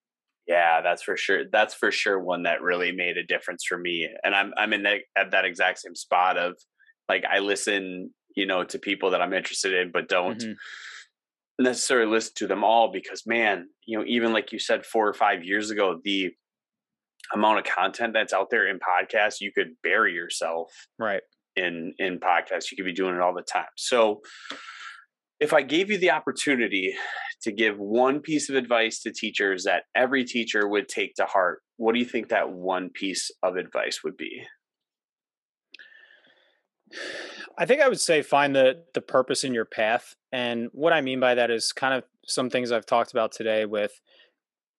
Yeah, 0.46 0.80
that's 0.80 1.02
for 1.02 1.16
sure. 1.16 1.42
That's 1.50 1.74
for 1.74 1.90
sure 1.90 2.20
one 2.20 2.44
that 2.44 2.62
really 2.62 2.92
made 2.92 3.16
a 3.16 3.26
difference 3.26 3.64
for 3.64 3.76
me. 3.76 4.08
And 4.22 4.32
I'm 4.32 4.52
I'm 4.56 4.72
in 4.72 4.84
that 4.84 5.00
at 5.16 5.32
that 5.32 5.44
exact 5.44 5.80
same 5.80 5.96
spot 5.96 6.38
of 6.38 6.54
like 7.08 7.24
I 7.28 7.40
listen, 7.40 8.14
you 8.36 8.46
know, 8.46 8.62
to 8.62 8.78
people 8.78 9.10
that 9.10 9.20
I'm 9.20 9.34
interested 9.34 9.74
in, 9.74 9.90
but 9.90 10.08
don't 10.08 10.38
mm-hmm. 10.38 11.64
necessarily 11.64 12.12
listen 12.12 12.34
to 12.36 12.46
them 12.46 12.62
all 12.62 12.92
because 12.92 13.24
man, 13.26 13.66
you 13.86 13.98
know, 13.98 14.04
even 14.06 14.32
like 14.32 14.52
you 14.52 14.60
said 14.60 14.86
four 14.86 15.08
or 15.08 15.14
five 15.14 15.42
years 15.42 15.72
ago, 15.72 15.98
the 16.04 16.30
amount 17.34 17.58
of 17.58 17.64
content 17.64 18.12
that's 18.12 18.32
out 18.32 18.50
there 18.50 18.68
in 18.68 18.78
podcasts, 18.78 19.40
you 19.40 19.50
could 19.52 19.72
bury 19.82 20.14
yourself. 20.14 20.70
Right 20.96 21.22
in 21.58 21.94
in 21.98 22.20
podcasts. 22.20 22.70
You 22.70 22.76
could 22.76 22.86
be 22.86 22.92
doing 22.92 23.14
it 23.14 23.20
all 23.20 23.34
the 23.34 23.42
time. 23.42 23.66
So 23.76 24.20
if 25.40 25.52
I 25.52 25.62
gave 25.62 25.90
you 25.90 25.98
the 25.98 26.10
opportunity 26.10 26.94
to 27.42 27.52
give 27.52 27.78
one 27.78 28.20
piece 28.20 28.48
of 28.48 28.56
advice 28.56 29.00
to 29.02 29.12
teachers 29.12 29.64
that 29.64 29.84
every 29.94 30.24
teacher 30.24 30.66
would 30.66 30.88
take 30.88 31.14
to 31.14 31.24
heart, 31.24 31.60
what 31.76 31.92
do 31.92 32.00
you 32.00 32.04
think 32.04 32.28
that 32.28 32.50
one 32.50 32.90
piece 32.90 33.30
of 33.42 33.56
advice 33.56 34.00
would 34.02 34.16
be? 34.16 34.42
I 37.56 37.66
think 37.66 37.82
I 37.82 37.88
would 37.88 38.00
say 38.00 38.22
find 38.22 38.54
the 38.54 38.84
the 38.94 39.00
purpose 39.00 39.44
in 39.44 39.54
your 39.54 39.64
path. 39.64 40.14
And 40.32 40.68
what 40.72 40.92
I 40.92 41.00
mean 41.00 41.20
by 41.20 41.34
that 41.34 41.50
is 41.50 41.72
kind 41.72 41.94
of 41.94 42.04
some 42.26 42.50
things 42.50 42.72
I've 42.72 42.86
talked 42.86 43.12
about 43.12 43.32
today 43.32 43.64
with 43.64 43.92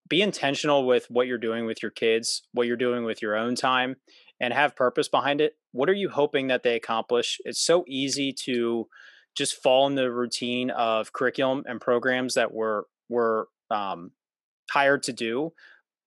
be 0.10 0.22
intentional 0.22 0.88
with 0.88 1.06
what 1.10 1.28
you're 1.28 1.38
doing 1.38 1.66
with 1.66 1.84
your 1.84 1.92
kids, 1.92 2.42
what 2.52 2.68
you're 2.68 2.78
doing 2.78 3.06
with 3.06 3.22
your 3.22 3.38
own 3.38 3.56
time, 3.56 3.96
and 4.42 4.54
have 4.54 4.76
purpose 4.76 5.08
behind 5.08 5.40
it. 5.40 5.54
What 5.72 5.90
are 5.90 5.94
you 5.94 6.10
hoping 6.10 6.48
that 6.48 6.64
they 6.64 6.76
accomplish? 6.76 7.40
It's 7.46 7.62
so 7.62 7.86
easy 7.88 8.34
to 8.46 8.88
just 9.36 9.62
fall 9.62 9.88
in 9.88 9.96
the 9.96 10.12
routine 10.12 10.70
of 10.72 11.14
curriculum 11.14 11.64
and 11.68 11.80
programs 11.80 12.34
that 12.34 12.54
we're 12.54 12.84
we're 13.08 13.46
um, 13.72 14.12
hired 14.72 15.04
to 15.04 15.14
do. 15.14 15.54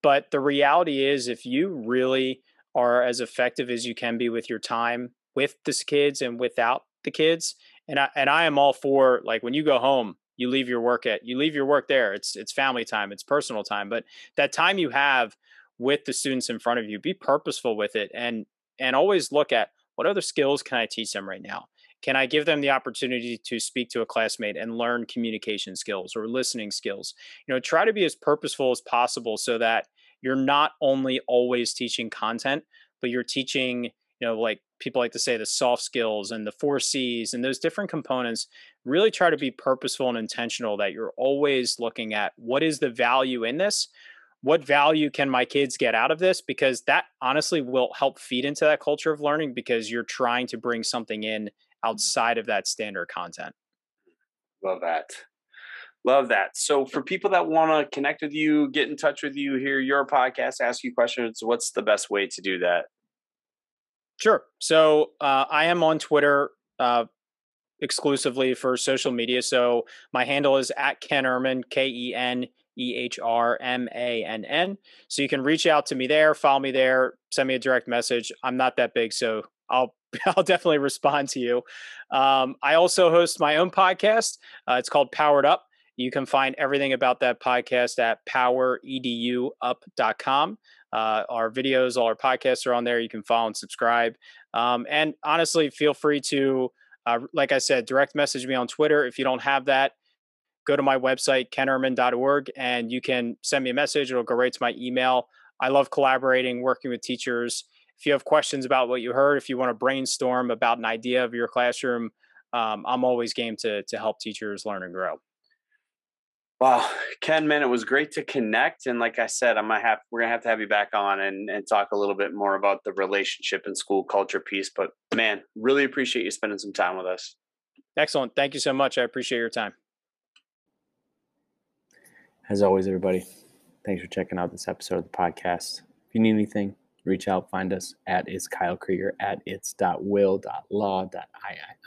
But 0.03 0.31
the 0.31 0.41
reality 0.41 1.05
is, 1.05 1.29
if 1.29 1.47
you 1.47 1.69
really 1.87 2.41
are 2.75 3.03
as 3.03 3.21
effective 3.21 3.71
as 3.71 3.87
you 3.87 3.95
can 3.95 4.19
be 4.19 4.29
with 4.29 4.49
your 4.49 4.59
time 4.59 5.11
with 5.35 5.57
the 5.65 5.83
kids 5.87 6.21
and 6.21 6.39
without 6.39 6.83
the 7.05 7.11
kids, 7.11 7.55
and 7.89 7.99
I 7.99 8.09
and 8.17 8.29
I 8.29 8.45
am 8.45 8.59
all 8.59 8.73
for 8.73 9.21
like 9.25 9.43
when 9.43 9.55
you 9.55 9.65
go 9.65 9.79
home, 9.79 10.17
you 10.37 10.49
leave 10.49 10.69
your 10.69 10.81
work 10.81 11.07
at 11.07 11.25
you 11.25 11.39
leave 11.39 11.55
your 11.55 11.67
work 11.67 11.89
there. 11.89 12.13
It's 12.13 12.37
it's 12.37 12.53
family 12.53 12.85
time, 12.85 13.13
it's 13.13 13.23
personal 13.23 13.63
time, 13.63 13.89
but 13.89 14.05
that 14.37 14.53
time 14.53 14.79
you 14.79 14.91
have 14.91 15.37
with 15.79 16.05
the 16.05 16.13
students 16.13 16.51
in 16.51 16.59
front 16.59 16.81
of 16.81 16.89
you, 16.89 16.99
be 16.99 17.15
purposeful 17.15 17.77
with 17.77 17.97
it, 17.97 18.11
and 18.15 18.47
and 18.83 18.97
always 18.97 19.33
look 19.33 19.53
at 19.53 19.71
what 19.95 20.07
other 20.07 20.21
skills 20.21 20.63
can 20.63 20.79
I 20.79 20.87
teach 20.87 21.13
them 21.13 21.29
right 21.29 21.43
now 21.43 21.67
can 22.03 22.17
I 22.17 22.27
give 22.27 22.45
them 22.45 22.61
the 22.61 22.71
opportunity 22.71 23.39
to 23.45 23.61
speak 23.61 23.89
to 23.91 24.01
a 24.01 24.07
classmate 24.07 24.57
and 24.57 24.77
learn 24.77 25.07
communication 25.07 25.77
skills 25.77 26.15
or 26.17 26.29
listening 26.29 26.73
skills? 26.73 27.15
You 27.47 27.55
know, 27.55 27.61
try 27.61 27.85
to 27.85 27.93
be 27.93 28.05
as 28.05 28.17
purposeful 28.17 28.73
as 28.73 28.81
possible 28.81 29.37
so 29.37 29.57
that 29.59 29.87
you're 30.21 30.37
not 30.37 30.73
only 30.81 31.21
always 31.29 31.73
teaching 31.73 32.11
content, 32.11 32.65
but 33.01 33.11
you're 33.11 33.23
teaching, 33.23 33.85
you 33.85 34.27
know, 34.27 34.39
like 34.39 34.61
people 34.81 35.01
like 35.01 35.13
to 35.13 35.19
say 35.19 35.37
the 35.37 35.47
soft 35.47 35.83
skills 35.83 36.33
and 36.33 36.45
the 36.45 36.53
four 36.53 36.81
C's 36.81 37.35
and 37.35 37.45
those 37.45 37.61
different 37.61 37.89
components. 37.89 38.49
Really 38.85 39.13
try 39.13 39.31
to 39.31 39.37
be 39.37 39.53
purposeful 39.53 40.09
and 40.09 40.19
intentional 40.19 40.77
that 40.79 40.93
you're 40.93 41.13
always 41.17 41.79
looking 41.79 42.15
at 42.15 42.33
what 42.37 42.65
is 42.65 42.81
the 42.81 42.91
value 42.91 43.45
in 43.45 43.59
this? 43.59 43.89
What 44.43 44.65
value 44.65 45.09
can 45.11 45.31
my 45.31 45.45
kids 45.45 45.77
get 45.77 45.95
out 45.95 46.11
of 46.11 46.19
this? 46.19 46.41
Because 46.41 46.83
that 46.83 47.05
honestly 47.21 47.61
will 47.61 47.93
help 47.97 48.19
feed 48.19 48.45
into 48.45 48.65
that 48.65 48.81
culture 48.81 49.13
of 49.13 49.21
learning 49.21 49.55
because 49.55 49.91
you're 49.91 50.03
trying 50.03 50.49
to 50.49 50.59
bring 50.59 50.83
something 50.83 51.23
in 51.23 51.51
outside 51.85 52.39
of 52.39 52.47
that 52.47 52.67
standard 52.67 53.09
content. 53.09 53.55
Love 54.65 54.81
that. 54.83 55.11
Love 56.05 56.29
that. 56.29 56.57
So, 56.57 56.85
for 56.85 57.03
people 57.03 57.31
that 57.31 57.47
want 57.47 57.71
to 57.71 57.95
connect 57.95 58.23
with 58.23 58.33
you, 58.33 58.69
get 58.71 58.89
in 58.89 58.97
touch 58.97 59.23
with 59.23 59.37
you, 59.37 59.55
hear 59.55 59.79
your 59.79 60.05
podcast, 60.05 60.61
ask 60.61 60.83
you 60.83 60.93
questions, 60.93 61.39
what's 61.43 61.71
the 61.71 61.83
best 61.83 62.11
way 62.11 62.27
to 62.27 62.41
do 62.41 62.59
that? 62.59 62.87
Sure. 64.19 64.43
So, 64.59 65.13
uh, 65.21 65.45
I 65.49 65.67
am 65.67 65.85
on 65.85 66.01
Twitter 66.01 66.51
uh, 66.81 67.05
exclusively 67.81 68.55
for 68.55 68.77
social 68.77 69.13
media. 69.13 69.43
So, 69.43 69.87
my 70.13 70.25
handle 70.25 70.57
is 70.57 70.73
at 70.77 71.01
Ken 71.01 71.23
Ehrmann, 71.23 71.63
K 71.71 71.87
E 72.79 72.95
H 72.97 73.19
R 73.23 73.59
M 73.61 73.89
A 73.95 74.25
N 74.25 74.45
N. 74.45 74.79
So, 75.09 75.23
you 75.23 75.29
can 75.29 75.43
reach 75.43 75.67
out 75.67 75.87
to 75.87 75.95
me 75.95 76.07
there, 76.07 76.35
follow 76.35 76.61
me 76.61 76.71
there, 76.71 77.15
send 77.31 77.49
me 77.49 77.55
a 77.55 77.59
direct 77.59 77.89
message. 77.89 78.33
I'm 78.43 78.57
not 78.57 78.77
that 78.77 78.95
big, 78.95 79.13
so 79.13 79.43
I'll 79.71 79.95
I'll 80.27 80.43
definitely 80.43 80.79
respond 80.79 81.29
to 81.31 81.41
you. 81.41 81.63
Um, 82.11 82.57
I 82.63 82.75
also 82.75 83.11
host 83.11 83.41
my 83.41 83.57
own 83.57 83.71
podcast. 83.71 84.39
Uh, 84.69 84.75
it's 84.75 84.89
called 84.89 85.13
Powered 85.13 85.47
Up. 85.47 85.65
You 85.97 86.11
can 86.11 86.27
find 86.27 86.55
everything 86.59 86.93
about 86.93 87.21
that 87.21 87.41
podcast 87.41 87.99
at 87.99 88.19
powereduup.com. 88.27 90.59
Uh, 90.93 91.23
our 91.29 91.51
videos, 91.51 91.97
all 91.97 92.07
our 92.07 92.15
podcasts 92.15 92.67
are 92.67 92.75
on 92.75 92.85
there. 92.85 93.01
You 93.01 93.09
can 93.09 93.23
follow 93.23 93.47
and 93.47 93.57
subscribe. 93.57 94.17
Um, 94.55 94.87
and 94.91 95.15
honestly, 95.25 95.71
feel 95.71 95.95
free 95.95 96.21
to, 96.29 96.71
uh, 97.07 97.21
like 97.33 97.53
I 97.53 97.59
said, 97.59 97.87
direct 97.87 98.15
message 98.15 98.47
me 98.47 98.55
on 98.55 98.69
Twitter. 98.69 99.07
If 99.07 99.19
you 99.19 99.25
don't 99.25 99.41
have 99.43 99.65
that, 99.67 99.93
go 100.67 100.77
to 100.77 100.83
my 100.83 100.99
website, 100.99 101.51
kenehrmann.org, 101.51 102.51
and 102.57 102.91
you 102.91 103.01
can 103.01 103.37
send 103.43 103.65
me 103.65 103.71
a 103.71 103.75
message. 103.75 104.11
It'll 104.11 104.23
go 104.23 104.35
right 104.35 104.53
to 104.53 104.59
my 104.61 104.75
email. 104.79 105.29
I 105.61 105.69
love 105.69 105.91
collaborating, 105.91 106.63
working 106.63 106.91
with 106.91 107.03
teachers 107.03 107.65
if 108.03 108.07
you 108.07 108.13
have 108.13 108.25
questions 108.25 108.65
about 108.65 108.89
what 108.89 109.01
you 109.01 109.13
heard, 109.13 109.37
if 109.37 109.49
you 109.49 109.57
want 109.57 109.71
to 109.71 109.75
brainstorm 109.75 110.51
about 110.51 110.77
an 110.77 110.85
idea 110.85 111.25
of 111.25 111.35
your 111.35 111.47
classroom, 111.47 112.11
um, 112.53 112.85
I'm 112.85 113.05
always 113.05 113.33
game 113.33 113.55
to 113.61 113.85
to 113.85 113.97
help 113.97 114.19
teachers 114.19 114.67
learn 114.67 114.83
and 114.83 114.93
grow. 114.93 115.19
Wow, 116.61 116.89
Ken, 117.21 117.47
man, 117.47 117.63
it 117.63 117.69
was 117.69 117.85
great 117.85 118.11
to 118.13 118.25
connect. 118.25 118.87
And 118.87 118.99
like 118.99 119.21
I 119.21 119.27
said, 119.27 119.57
I'm 119.57 119.69
gonna 119.69 119.81
have 119.81 120.01
we're 120.11 120.23
gonna 120.23 120.33
have 120.33 120.43
to 120.43 120.49
have 120.49 120.59
you 120.59 120.67
back 120.67 120.89
on 120.95 121.21
and, 121.21 121.49
and 121.49 121.65
talk 121.65 121.91
a 121.93 121.97
little 121.97 122.17
bit 122.17 122.35
more 122.35 122.57
about 122.57 122.79
the 122.85 122.93
relationship 122.93 123.63
and 123.67 123.79
school 123.79 124.03
culture 124.03 124.41
piece. 124.41 124.71
But 124.75 124.91
man, 125.15 125.43
really 125.55 125.85
appreciate 125.85 126.25
you 126.25 126.33
spending 126.33 126.59
some 126.59 126.73
time 126.73 126.97
with 126.97 127.07
us. 127.07 127.37
Excellent. 127.97 128.35
Thank 128.35 128.55
you 128.55 128.61
so 128.61 128.73
much. 128.73 128.99
I 128.99 129.03
appreciate 129.03 129.39
your 129.39 129.49
time. 129.49 129.75
As 132.53 132.61
always, 132.61 132.87
everybody, 132.87 133.25
thanks 133.87 134.03
for 134.03 134.09
checking 134.09 134.39
out 134.39 134.53
this 134.53 134.69
episode 134.69 134.99
of 134.99 135.05
the 135.05 135.09
podcast. 135.09 135.81
If 136.07 136.15
you 136.15 136.21
need 136.21 136.35
anything, 136.35 136.77
reach 137.07 137.27
out, 137.27 137.49
find 137.49 137.73
us 137.73 137.95
at 138.07 138.29
it's 138.29 138.47
Kyle 138.47 138.77
Krieger 138.77 139.15
at 139.21 139.41
it's 139.47 139.75
will 139.81 140.39
law 140.69 141.09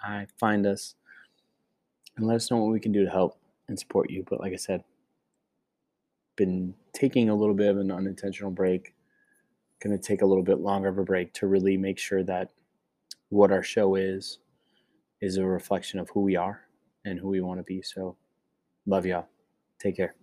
I. 0.03 0.25
Find 0.39 0.65
us 0.65 0.95
and 2.17 2.25
let 2.25 2.37
us 2.37 2.49
know 2.49 2.57
what 2.57 2.71
we 2.71 2.79
can 2.79 2.91
do 2.91 3.05
to 3.05 3.11
help 3.11 3.37
and 3.67 3.77
support 3.77 4.09
you. 4.09 4.25
But 4.27 4.39
like 4.39 4.53
I 4.53 4.55
said, 4.55 4.83
been 6.35 6.73
taking 6.93 7.29
a 7.29 7.35
little 7.35 7.53
bit 7.53 7.69
of 7.69 7.77
an 7.77 7.91
unintentional 7.91 8.49
break. 8.49 8.95
Going 9.83 9.95
to 9.95 10.03
take 10.03 10.23
a 10.23 10.25
little 10.25 10.41
bit 10.41 10.61
longer 10.61 10.87
of 10.87 10.97
a 10.97 11.03
break 11.03 11.31
to 11.33 11.45
really 11.45 11.77
make 11.77 11.99
sure 11.99 12.23
that 12.23 12.49
what 13.29 13.51
our 13.51 13.61
show 13.61 13.93
is 13.93 14.39
is 15.21 15.37
a 15.37 15.45
reflection 15.45 15.99
of 15.99 16.09
who 16.09 16.21
we 16.21 16.35
are 16.35 16.61
and 17.05 17.19
who 17.19 17.27
we 17.27 17.41
want 17.41 17.59
to 17.59 17.63
be. 17.63 17.83
So, 17.83 18.17
love 18.87 19.05
y'all. 19.05 19.27
Take 19.79 19.97
care. 19.97 20.15